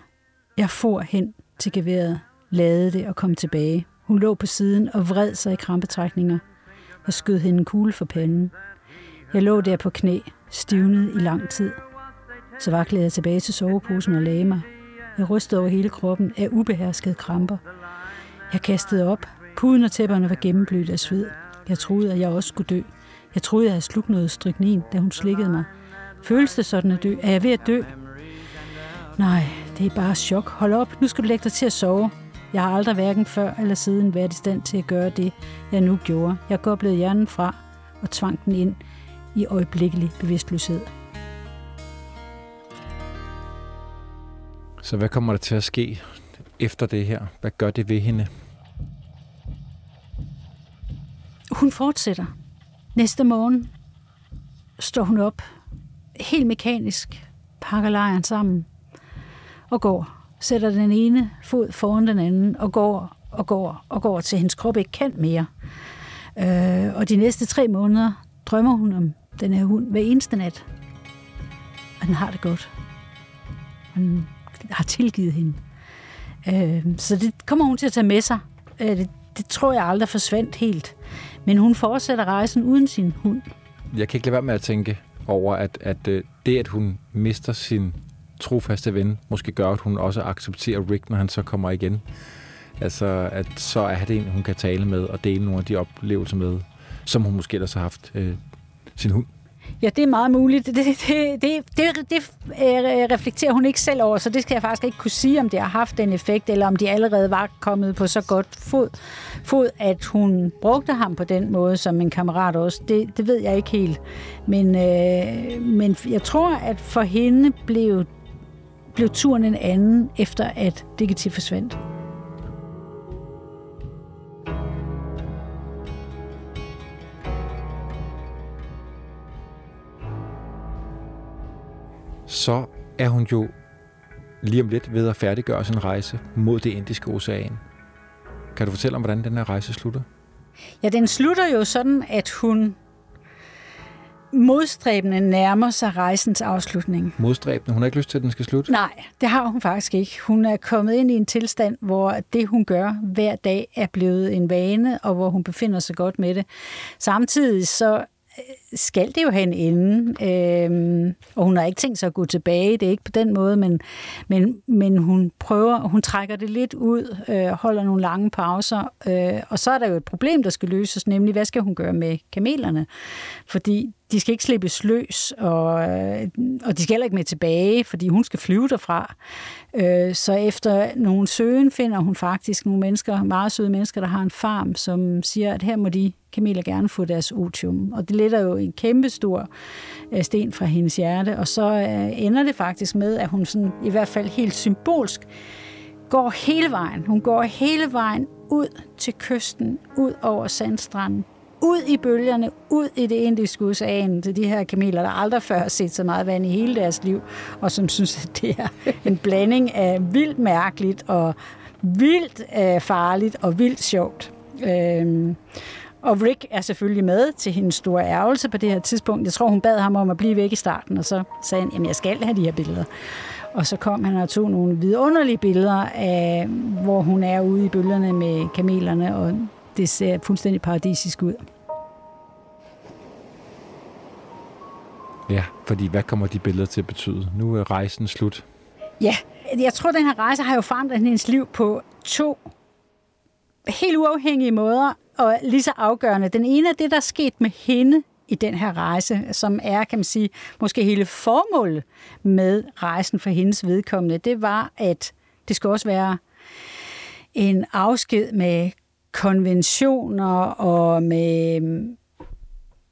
Jeg 0.56 0.70
får 0.70 1.00
hen 1.00 1.34
til 1.58 1.72
geværet, 1.72 2.20
lavede 2.50 2.92
det 2.92 3.06
og 3.06 3.16
kom 3.16 3.34
tilbage. 3.34 3.86
Hun 4.02 4.18
lå 4.18 4.34
på 4.34 4.46
siden 4.46 4.88
og 4.94 5.08
vred 5.08 5.34
sig 5.34 5.52
i 5.52 5.56
krampetrækninger. 5.56 6.38
Jeg 7.06 7.14
skød 7.14 7.38
hende 7.38 7.58
en 7.58 7.64
kugle 7.64 7.92
for 7.92 8.04
panden. 8.04 8.50
Jeg 9.34 9.42
lå 9.42 9.60
der 9.60 9.76
på 9.76 9.90
knæ, 9.90 10.18
stivnet 10.50 11.14
i 11.14 11.18
lang 11.18 11.48
tid. 11.48 11.70
Så 12.58 12.70
vaklede 12.70 13.02
jeg 13.02 13.12
tilbage 13.12 13.40
til 13.40 13.54
soveposen 13.54 14.14
og 14.14 14.22
lagde 14.22 14.44
mig. 14.44 14.60
Jeg 15.18 15.30
rystede 15.30 15.60
over 15.60 15.68
hele 15.68 15.88
kroppen 15.88 16.32
af 16.36 16.48
ubeherskede 16.52 17.14
kramper. 17.14 17.56
Jeg 18.52 18.62
kastede 18.62 19.06
op. 19.06 19.26
Puden 19.56 19.84
og 19.84 19.92
tæpperne 19.92 20.28
var 20.28 20.36
gennemblødt 20.40 20.90
af 20.90 20.98
sved. 20.98 21.26
Jeg 21.68 21.78
troede, 21.78 22.12
at 22.12 22.18
jeg 22.18 22.28
også 22.28 22.48
skulle 22.48 22.66
dø. 22.66 22.82
Jeg 23.34 23.42
troede, 23.42 23.64
jeg 23.64 23.72
havde 23.72 23.80
slugt 23.80 24.08
noget 24.08 24.30
stryknin, 24.30 24.82
da 24.92 24.98
hun 24.98 25.10
slikkede 25.10 25.48
mig. 25.48 25.64
Føles 26.22 26.54
det 26.54 26.66
sådan 26.66 26.90
at 26.90 27.02
dø? 27.02 27.16
Er 27.22 27.30
jeg 27.30 27.42
ved 27.42 27.50
at 27.50 27.66
dø? 27.66 27.82
Nej, 29.18 29.42
det 29.78 29.86
er 29.86 29.94
bare 29.94 30.14
chok. 30.14 30.48
Hold 30.48 30.72
op, 30.72 31.00
nu 31.00 31.08
skal 31.08 31.24
du 31.24 31.28
lægge 31.28 31.44
dig 31.44 31.52
til 31.52 31.66
at 31.66 31.72
sove. 31.72 32.10
Jeg 32.52 32.62
har 32.62 32.70
aldrig 32.76 32.94
hverken 32.94 33.26
før 33.26 33.52
eller 33.60 33.74
siden 33.74 34.14
været 34.14 34.32
i 34.32 34.36
stand 34.36 34.62
til 34.62 34.78
at 34.78 34.86
gøre 34.86 35.10
det, 35.10 35.32
jeg 35.72 35.80
nu 35.80 35.98
gjorde. 36.04 36.36
Jeg 36.50 36.62
goblede 36.62 36.94
hjernen 36.94 37.26
fra 37.26 37.54
og 38.02 38.10
tvang 38.10 38.44
den 38.44 38.54
ind 38.54 38.74
i 39.34 39.46
øjeblikkelig 39.46 40.10
bevidstløshed. 40.20 40.80
Så 44.86 44.96
hvad 44.96 45.08
kommer 45.08 45.32
der 45.32 45.38
til 45.38 45.54
at 45.54 45.64
ske 45.64 46.02
efter 46.58 46.86
det 46.86 47.06
her? 47.06 47.26
Hvad 47.40 47.50
gør 47.58 47.70
det 47.70 47.88
ved 47.88 48.00
hende? 48.00 48.26
Hun 51.50 51.72
fortsætter. 51.72 52.24
Næste 52.94 53.24
morgen 53.24 53.70
står 54.78 55.04
hun 55.04 55.20
op, 55.20 55.42
helt 56.20 56.46
mekanisk, 56.46 57.28
pakker 57.60 57.90
lejren 57.90 58.22
sammen 58.22 58.66
og 59.70 59.80
går. 59.80 60.08
Sætter 60.40 60.70
den 60.70 60.92
ene 60.92 61.30
fod 61.44 61.72
foran 61.72 62.06
den 62.06 62.18
anden 62.18 62.56
og 62.56 62.72
går 62.72 63.16
og 63.30 63.46
går 63.46 63.84
og 63.88 64.02
går 64.02 64.20
til 64.20 64.38
hendes 64.38 64.54
krop 64.54 64.76
ikke 64.76 64.92
kan 64.92 65.12
mere. 65.16 65.46
Øh, 66.38 66.96
og 66.96 67.08
de 67.08 67.16
næste 67.16 67.46
tre 67.46 67.68
måneder 67.68 68.26
drømmer 68.46 68.76
hun 68.76 68.92
om 68.92 69.14
den 69.40 69.54
her 69.54 69.64
hund 69.64 69.90
hver 69.90 70.00
eneste 70.00 70.36
nat. 70.36 70.66
Og 72.00 72.06
den 72.06 72.14
har 72.14 72.30
det 72.30 72.40
godt. 72.40 72.70
Han 73.92 74.26
har 74.70 74.84
tilgivet 74.84 75.32
hende. 75.32 75.54
Øh, 76.48 76.84
så 76.96 77.16
det 77.16 77.46
kommer 77.46 77.64
hun 77.64 77.76
til 77.76 77.86
at 77.86 77.92
tage 77.92 78.06
med 78.06 78.20
sig. 78.20 78.38
Øh, 78.80 78.88
det, 78.88 79.08
det 79.36 79.46
tror 79.46 79.72
jeg 79.72 79.84
aldrig 79.84 80.08
forsvandt 80.08 80.56
helt. 80.56 80.96
Men 81.44 81.58
hun 81.58 81.74
fortsætter 81.74 82.24
rejsen 82.24 82.62
uden 82.62 82.86
sin 82.86 83.14
hund. 83.16 83.42
Jeg 83.96 84.08
kan 84.08 84.18
ikke 84.18 84.26
lade 84.26 84.32
være 84.32 84.42
med 84.42 84.54
at 84.54 84.62
tænke 84.62 84.98
over, 85.26 85.56
at, 85.56 85.78
at 85.80 86.08
øh, 86.08 86.24
det, 86.46 86.58
at 86.58 86.68
hun 86.68 86.98
mister 87.12 87.52
sin 87.52 87.94
trofaste 88.40 88.94
ven, 88.94 89.18
måske 89.28 89.52
gør, 89.52 89.70
at 89.70 89.80
hun 89.80 89.98
også 89.98 90.22
accepterer 90.22 90.90
Rick, 90.90 91.10
når 91.10 91.16
han 91.16 91.28
så 91.28 91.42
kommer 91.42 91.70
igen. 91.70 92.02
Altså, 92.80 93.28
at 93.32 93.60
så 93.60 93.80
er 93.80 94.04
det 94.04 94.16
en, 94.16 94.24
hun 94.24 94.42
kan 94.42 94.54
tale 94.54 94.84
med 94.84 95.00
og 95.00 95.24
dele 95.24 95.44
nogle 95.44 95.58
af 95.58 95.64
de 95.64 95.76
oplevelser 95.76 96.36
med, 96.36 96.60
som 97.04 97.22
hun 97.22 97.34
måske 97.34 97.54
ellers 97.54 97.72
har 97.72 97.80
haft 97.80 98.10
øh, 98.14 98.34
sin 98.96 99.10
hund. 99.10 99.26
Ja, 99.82 99.90
det 99.96 100.02
er 100.02 100.06
meget 100.06 100.30
muligt. 100.30 100.66
Det, 100.66 100.74
det, 100.74 100.86
det, 101.40 101.64
det, 101.76 102.10
det, 102.10 102.30
øh, 102.48 103.08
reflekterer 103.10 103.52
hun 103.52 103.64
ikke 103.64 103.80
selv 103.80 104.02
over, 104.02 104.18
så 104.18 104.30
det 104.30 104.42
skal 104.42 104.54
jeg 104.54 104.62
faktisk 104.62 104.84
ikke 104.84 104.98
kunne 104.98 105.10
sige, 105.10 105.40
om 105.40 105.48
det 105.48 105.60
har 105.60 105.68
haft 105.68 105.98
den 105.98 106.12
effekt, 106.12 106.50
eller 106.50 106.66
om 106.66 106.76
de 106.76 106.90
allerede 106.90 107.30
var 107.30 107.50
kommet 107.60 107.96
på 107.96 108.06
så 108.06 108.20
godt 108.20 108.46
fod, 108.58 108.88
fod 109.44 109.68
at 109.78 110.04
hun 110.04 110.52
brugte 110.62 110.92
ham 110.92 111.16
på 111.16 111.24
den 111.24 111.52
måde 111.52 111.76
som 111.76 112.00
en 112.00 112.10
kammerat 112.10 112.56
også. 112.56 112.82
Det, 112.88 113.16
det 113.16 113.26
ved 113.26 113.40
jeg 113.40 113.56
ikke 113.56 113.70
helt. 113.70 114.00
Men, 114.46 114.66
øh, 114.74 115.62
men 115.62 115.96
jeg 116.08 116.22
tror, 116.22 116.54
at 116.54 116.80
for 116.80 117.02
hende 117.02 117.52
blev, 117.66 118.04
blev 118.94 119.08
turen 119.08 119.44
en 119.44 119.54
anden, 119.54 120.10
efter 120.18 120.44
at 120.56 120.84
Digitiv 120.98 121.32
forsvandt. 121.32 121.78
Så 132.46 132.66
er 132.98 133.08
hun 133.08 133.26
jo 133.32 133.48
lige 134.42 134.62
om 134.62 134.68
lidt 134.68 134.92
ved 134.92 135.08
at 135.08 135.16
færdiggøre 135.16 135.64
sin 135.64 135.84
rejse 135.84 136.18
mod 136.36 136.60
det 136.60 136.70
indiske 136.70 137.10
ocean. 137.10 137.52
Kan 138.56 138.66
du 138.66 138.72
fortælle 138.72 138.96
om, 138.96 139.02
hvordan 139.02 139.24
den 139.24 139.36
her 139.36 139.48
rejse 139.48 139.72
slutter? 139.72 140.00
Ja, 140.82 140.88
den 140.88 141.06
slutter 141.06 141.46
jo 141.46 141.64
sådan, 141.64 142.04
at 142.08 142.30
hun 142.30 142.76
modstræbende 144.32 145.20
nærmer 145.20 145.70
sig 145.70 145.96
rejsens 145.96 146.40
afslutning. 146.40 147.14
Modstræbende? 147.18 147.72
Hun 147.72 147.82
har 147.82 147.86
ikke 147.86 147.96
lyst 147.96 148.10
til, 148.10 148.18
at 148.18 148.22
den 148.22 148.30
skal 148.30 148.44
slutte? 148.44 148.72
Nej, 148.72 149.04
det 149.20 149.28
har 149.28 149.46
hun 149.46 149.60
faktisk 149.60 149.94
ikke. 149.94 150.18
Hun 150.26 150.44
er 150.44 150.56
kommet 150.56 150.94
ind 150.94 151.10
i 151.10 151.14
en 151.14 151.26
tilstand, 151.26 151.76
hvor 151.80 152.16
det, 152.32 152.46
hun 152.46 152.64
gør 152.64 152.92
hver 153.02 153.36
dag, 153.36 153.68
er 153.76 153.86
blevet 153.92 154.34
en 154.36 154.50
vane, 154.50 154.98
og 154.98 155.14
hvor 155.14 155.30
hun 155.30 155.44
befinder 155.44 155.78
sig 155.78 155.96
godt 155.96 156.18
med 156.18 156.34
det. 156.34 156.46
Samtidig 156.98 157.68
så 157.68 158.04
skal 158.74 159.08
det 159.14 159.22
jo 159.22 159.30
have 159.30 159.42
en 159.42 159.52
ende, 159.52 160.14
Øhm, 160.22 161.14
og 161.34 161.44
hun 161.44 161.56
har 161.56 161.64
ikke 161.64 161.78
tænkt 161.78 161.98
sig 161.98 162.06
at 162.06 162.14
gå 162.14 162.24
tilbage, 162.24 162.76
det 162.76 162.86
er 162.86 162.90
ikke 162.90 163.04
på 163.04 163.12
den 163.12 163.34
måde, 163.34 163.56
men, 163.56 163.80
men, 164.28 164.62
men 164.66 164.98
hun 164.98 165.32
prøver, 165.38 165.80
hun 165.88 166.02
trækker 166.02 166.36
det 166.36 166.50
lidt 166.50 166.74
ud, 166.74 167.16
øh, 167.28 167.46
holder 167.46 167.84
nogle 167.84 168.02
lange 168.02 168.30
pauser, 168.30 168.92
øh, 169.06 169.42
og 169.48 169.58
så 169.58 169.70
er 169.70 169.78
der 169.78 169.88
jo 169.88 169.96
et 169.96 170.04
problem, 170.04 170.42
der 170.42 170.50
skal 170.50 170.68
løses, 170.68 171.06
nemlig 171.06 171.32
hvad 171.32 171.44
skal 171.44 171.62
hun 171.62 171.74
gøre 171.74 171.92
med 171.92 172.18
kamelerne? 172.32 172.86
Fordi 173.46 173.92
de 174.12 174.20
skal 174.20 174.32
ikke 174.32 174.44
slippes 174.44 174.84
løs, 174.84 175.32
og, 175.38 175.64
og 176.64 176.76
de 176.76 176.82
skal 176.82 176.94
heller 176.94 177.04
ikke 177.04 177.16
med 177.16 177.24
tilbage, 177.24 177.84
fordi 177.84 178.08
hun 178.08 178.24
skal 178.24 178.38
flyve 178.38 178.68
derfra. 178.68 179.14
Øh, 179.74 180.14
så 180.14 180.32
efter 180.32 180.88
nogle 180.96 181.26
søgen 181.28 181.70
finder 181.70 181.98
hun 181.98 182.14
faktisk 182.14 182.66
nogle 182.66 182.80
mennesker, 182.80 183.22
meget 183.22 183.52
søde 183.52 183.70
mennesker, 183.70 184.00
der 184.00 184.08
har 184.08 184.22
en 184.22 184.30
farm, 184.30 184.74
som 184.74 185.22
siger, 185.22 185.54
at 185.54 185.62
her 185.62 185.76
må 185.76 185.88
de 185.88 186.12
kameler 186.32 186.62
gerne 186.62 186.88
få 186.88 187.04
deres 187.04 187.32
otium. 187.32 187.92
Og 187.92 188.08
det 188.08 188.16
letter 188.16 188.40
jo 188.40 188.56
en 188.56 188.72
kæmpe 188.72 189.10
stor 189.10 189.48
øh, 190.12 190.22
sten 190.22 190.52
fra 190.52 190.64
hendes 190.64 190.96
hjerte, 190.96 191.38
og 191.38 191.48
så 191.48 191.72
øh, 191.72 192.22
ender 192.22 192.42
det 192.42 192.54
faktisk 192.54 192.94
med, 192.94 193.16
at 193.16 193.28
hun 193.28 193.44
sådan, 193.46 193.72
i 193.84 193.90
hvert 193.90 194.08
fald 194.08 194.28
helt 194.28 194.54
symbolsk 194.54 195.20
går 196.10 196.30
hele 196.30 196.70
vejen. 196.70 197.04
Hun 197.06 197.20
går 197.20 197.42
hele 197.42 197.92
vejen 197.92 198.26
ud 198.50 198.82
til 198.98 199.14
kysten, 199.18 199.78
ud 199.96 200.12
over 200.22 200.46
sandstranden, 200.46 201.24
ud 201.66 201.82
i 201.86 201.96
bølgerne, 201.96 202.50
ud 202.70 202.88
i 202.96 203.06
det 203.06 203.16
indiske 203.16 203.64
ocean 203.64 204.22
til 204.22 204.36
de 204.36 204.46
her 204.48 204.64
kameler, 204.64 205.02
der 205.02 205.10
aldrig 205.10 205.42
før 205.42 205.58
har 205.58 205.68
set 205.68 205.90
så 205.90 206.04
meget 206.04 206.26
vand 206.26 206.46
i 206.46 206.48
hele 206.48 206.74
deres 206.74 207.04
liv, 207.04 207.20
og 207.60 207.72
som 207.72 207.88
synes, 207.88 208.24
at 208.24 208.40
det 208.40 208.56
er 208.58 208.68
en 209.04 209.16
blanding 209.16 209.74
af 209.74 209.98
vildt 210.14 210.38
mærkeligt 210.38 211.04
og 211.06 211.34
vildt 211.82 212.42
øh, 212.58 212.80
farligt 212.80 213.36
og 213.42 213.58
vildt 213.58 213.82
sjovt. 213.82 214.32
Øhm, 214.64 215.36
og 216.02 216.22
Rick 216.22 216.46
er 216.50 216.60
selvfølgelig 216.60 217.04
med 217.04 217.32
til 217.32 217.52
hendes 217.52 217.74
store 217.74 218.04
ærgelse 218.04 218.48
på 218.48 218.56
det 218.56 218.70
her 218.70 218.78
tidspunkt. 218.78 219.24
Jeg 219.24 219.32
tror, 219.32 219.48
hun 219.48 219.60
bad 219.60 219.78
ham 219.78 219.96
om 219.96 220.10
at 220.10 220.16
blive 220.16 220.36
væk 220.36 220.52
i 220.52 220.56
starten, 220.56 220.98
og 220.98 221.04
så 221.04 221.22
sagde 221.44 221.62
han, 221.62 221.70
jamen 221.72 221.86
jeg 221.86 221.96
skal 221.96 222.24
have 222.24 222.36
de 222.36 222.44
her 222.44 222.52
billeder. 222.52 222.84
Og 223.54 223.66
så 223.66 223.76
kom 223.76 224.04
han 224.04 224.16
og 224.16 224.28
tog 224.28 224.50
nogle 224.50 224.76
vidunderlige 224.76 225.38
billeder 225.38 225.86
af, 225.94 226.46
hvor 226.82 227.02
hun 227.02 227.22
er 227.22 227.40
ude 227.40 227.64
i 227.64 227.68
bølgerne 227.68 228.12
med 228.12 228.48
kamelerne, 228.54 229.16
og 229.16 229.32
det 229.76 229.88
ser 229.88 230.18
fuldstændig 230.22 230.62
paradisisk 230.62 231.22
ud. 231.22 231.34
Ja, 235.30 235.44
fordi 235.66 235.86
hvad 235.86 236.02
kommer 236.02 236.26
de 236.26 236.38
billeder 236.38 236.66
til 236.66 236.80
at 236.80 236.86
betyde? 236.86 237.28
Nu 237.38 237.54
er 237.54 237.70
rejsen 237.70 238.08
slut. 238.08 238.44
Ja, 239.00 239.16
jeg 239.58 239.72
tror, 239.72 239.92
den 239.92 240.04
her 240.04 240.18
rejse 240.18 240.42
har 240.42 240.54
jo 240.54 240.60
forandret 240.60 240.98
hendes 240.98 241.28
liv 241.28 241.46
på 241.46 241.82
to 242.04 242.38
helt 243.68 243.96
uafhængige 243.96 244.52
måder, 244.52 244.92
og 245.18 245.38
lige 245.42 245.62
så 245.62 245.72
afgørende. 245.76 246.28
Den 246.28 246.44
ene 246.44 246.68
er 246.68 246.72
det, 246.72 246.90
der 246.90 246.96
er 246.96 247.00
sket 247.00 247.34
med 247.38 247.50
hende 247.50 248.02
i 248.28 248.34
den 248.34 248.54
her 248.54 248.76
rejse, 248.76 249.20
som 249.32 249.60
er, 249.62 249.84
kan 249.84 249.98
man 249.98 250.04
sige, 250.04 250.30
måske 250.60 250.84
hele 250.84 251.06
formålet 251.06 251.82
med 252.22 252.64
rejsen 252.76 253.20
for 253.20 253.30
hendes 253.30 253.66
vedkommende, 253.66 254.18
det 254.18 254.42
var, 254.42 254.72
at 254.76 255.12
det 255.48 255.56
skal 255.56 255.70
også 255.70 255.88
være 255.88 256.18
en 257.34 257.64
afsked 257.72 258.32
med 258.32 258.70
konventioner 259.12 260.40
og 260.44 261.02
med, 261.02 261.60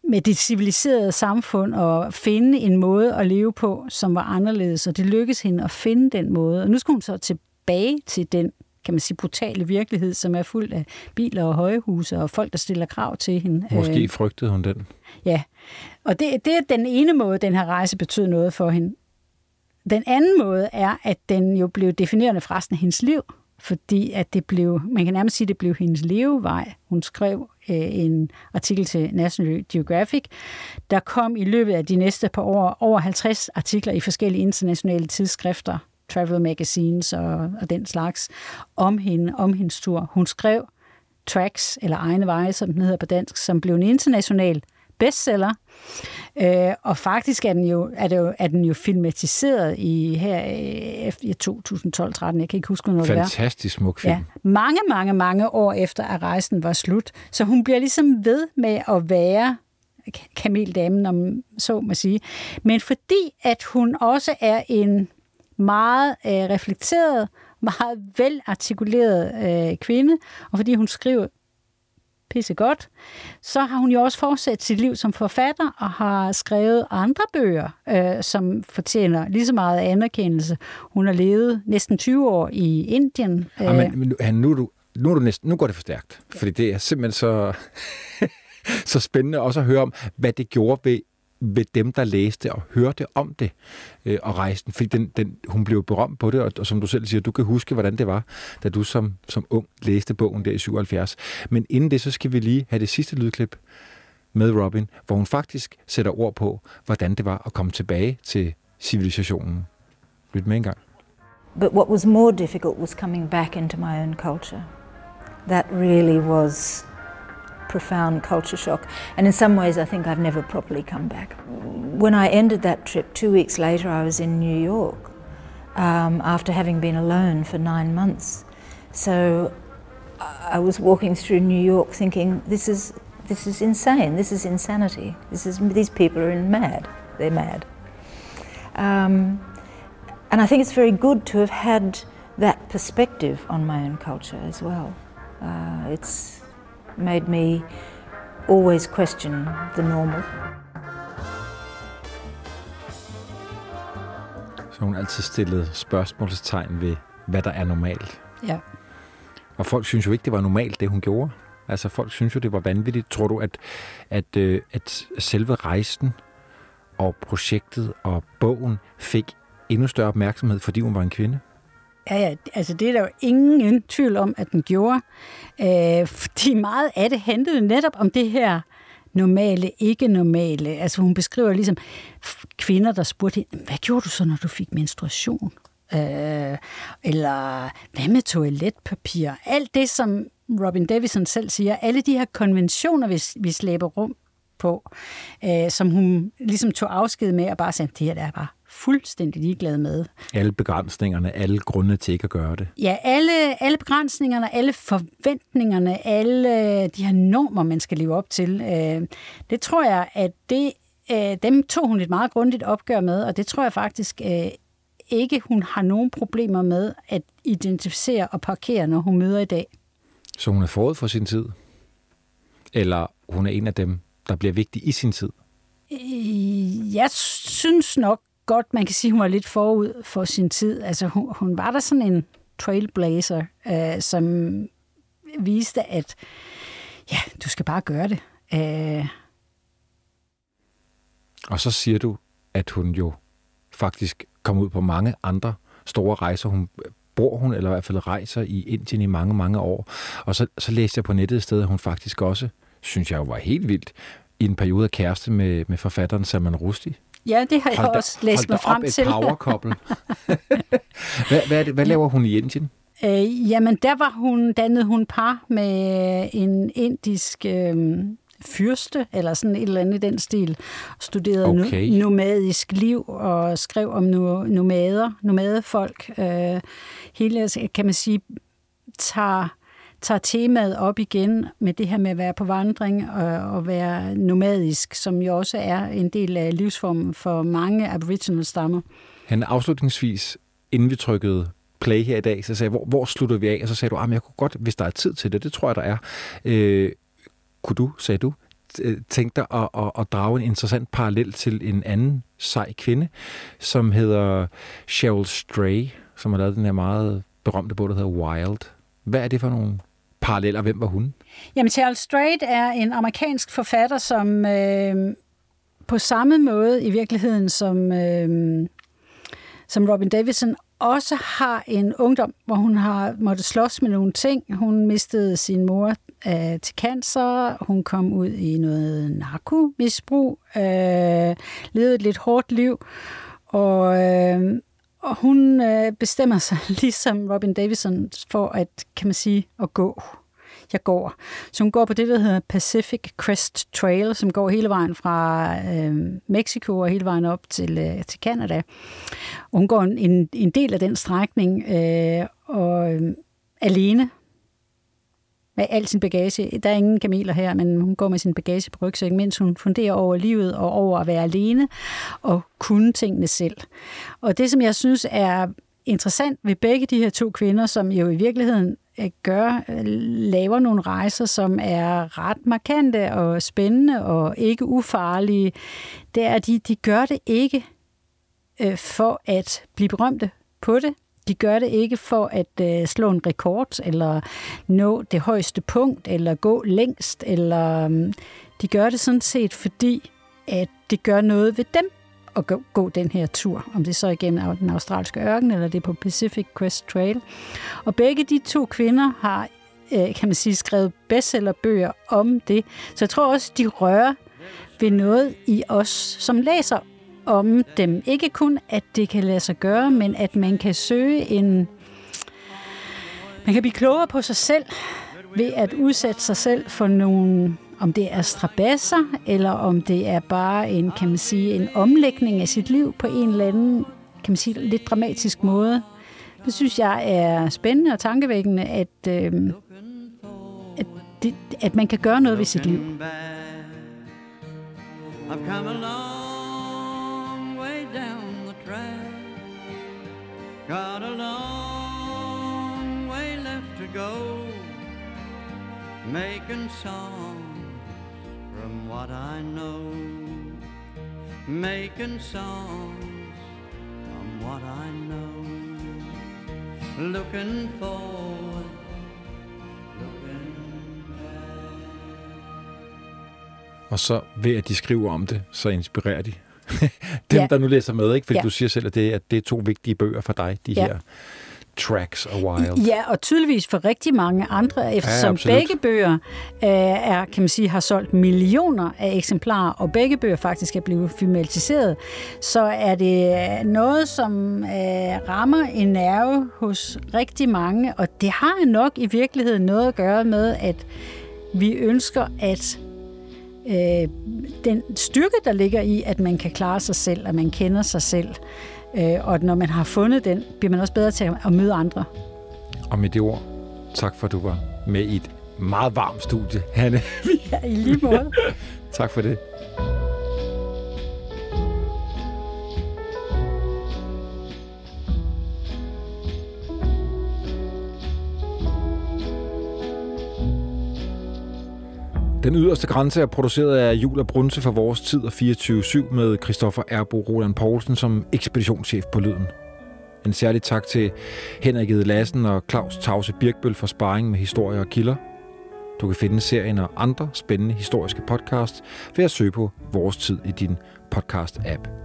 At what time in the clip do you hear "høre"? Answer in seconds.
89.66-89.80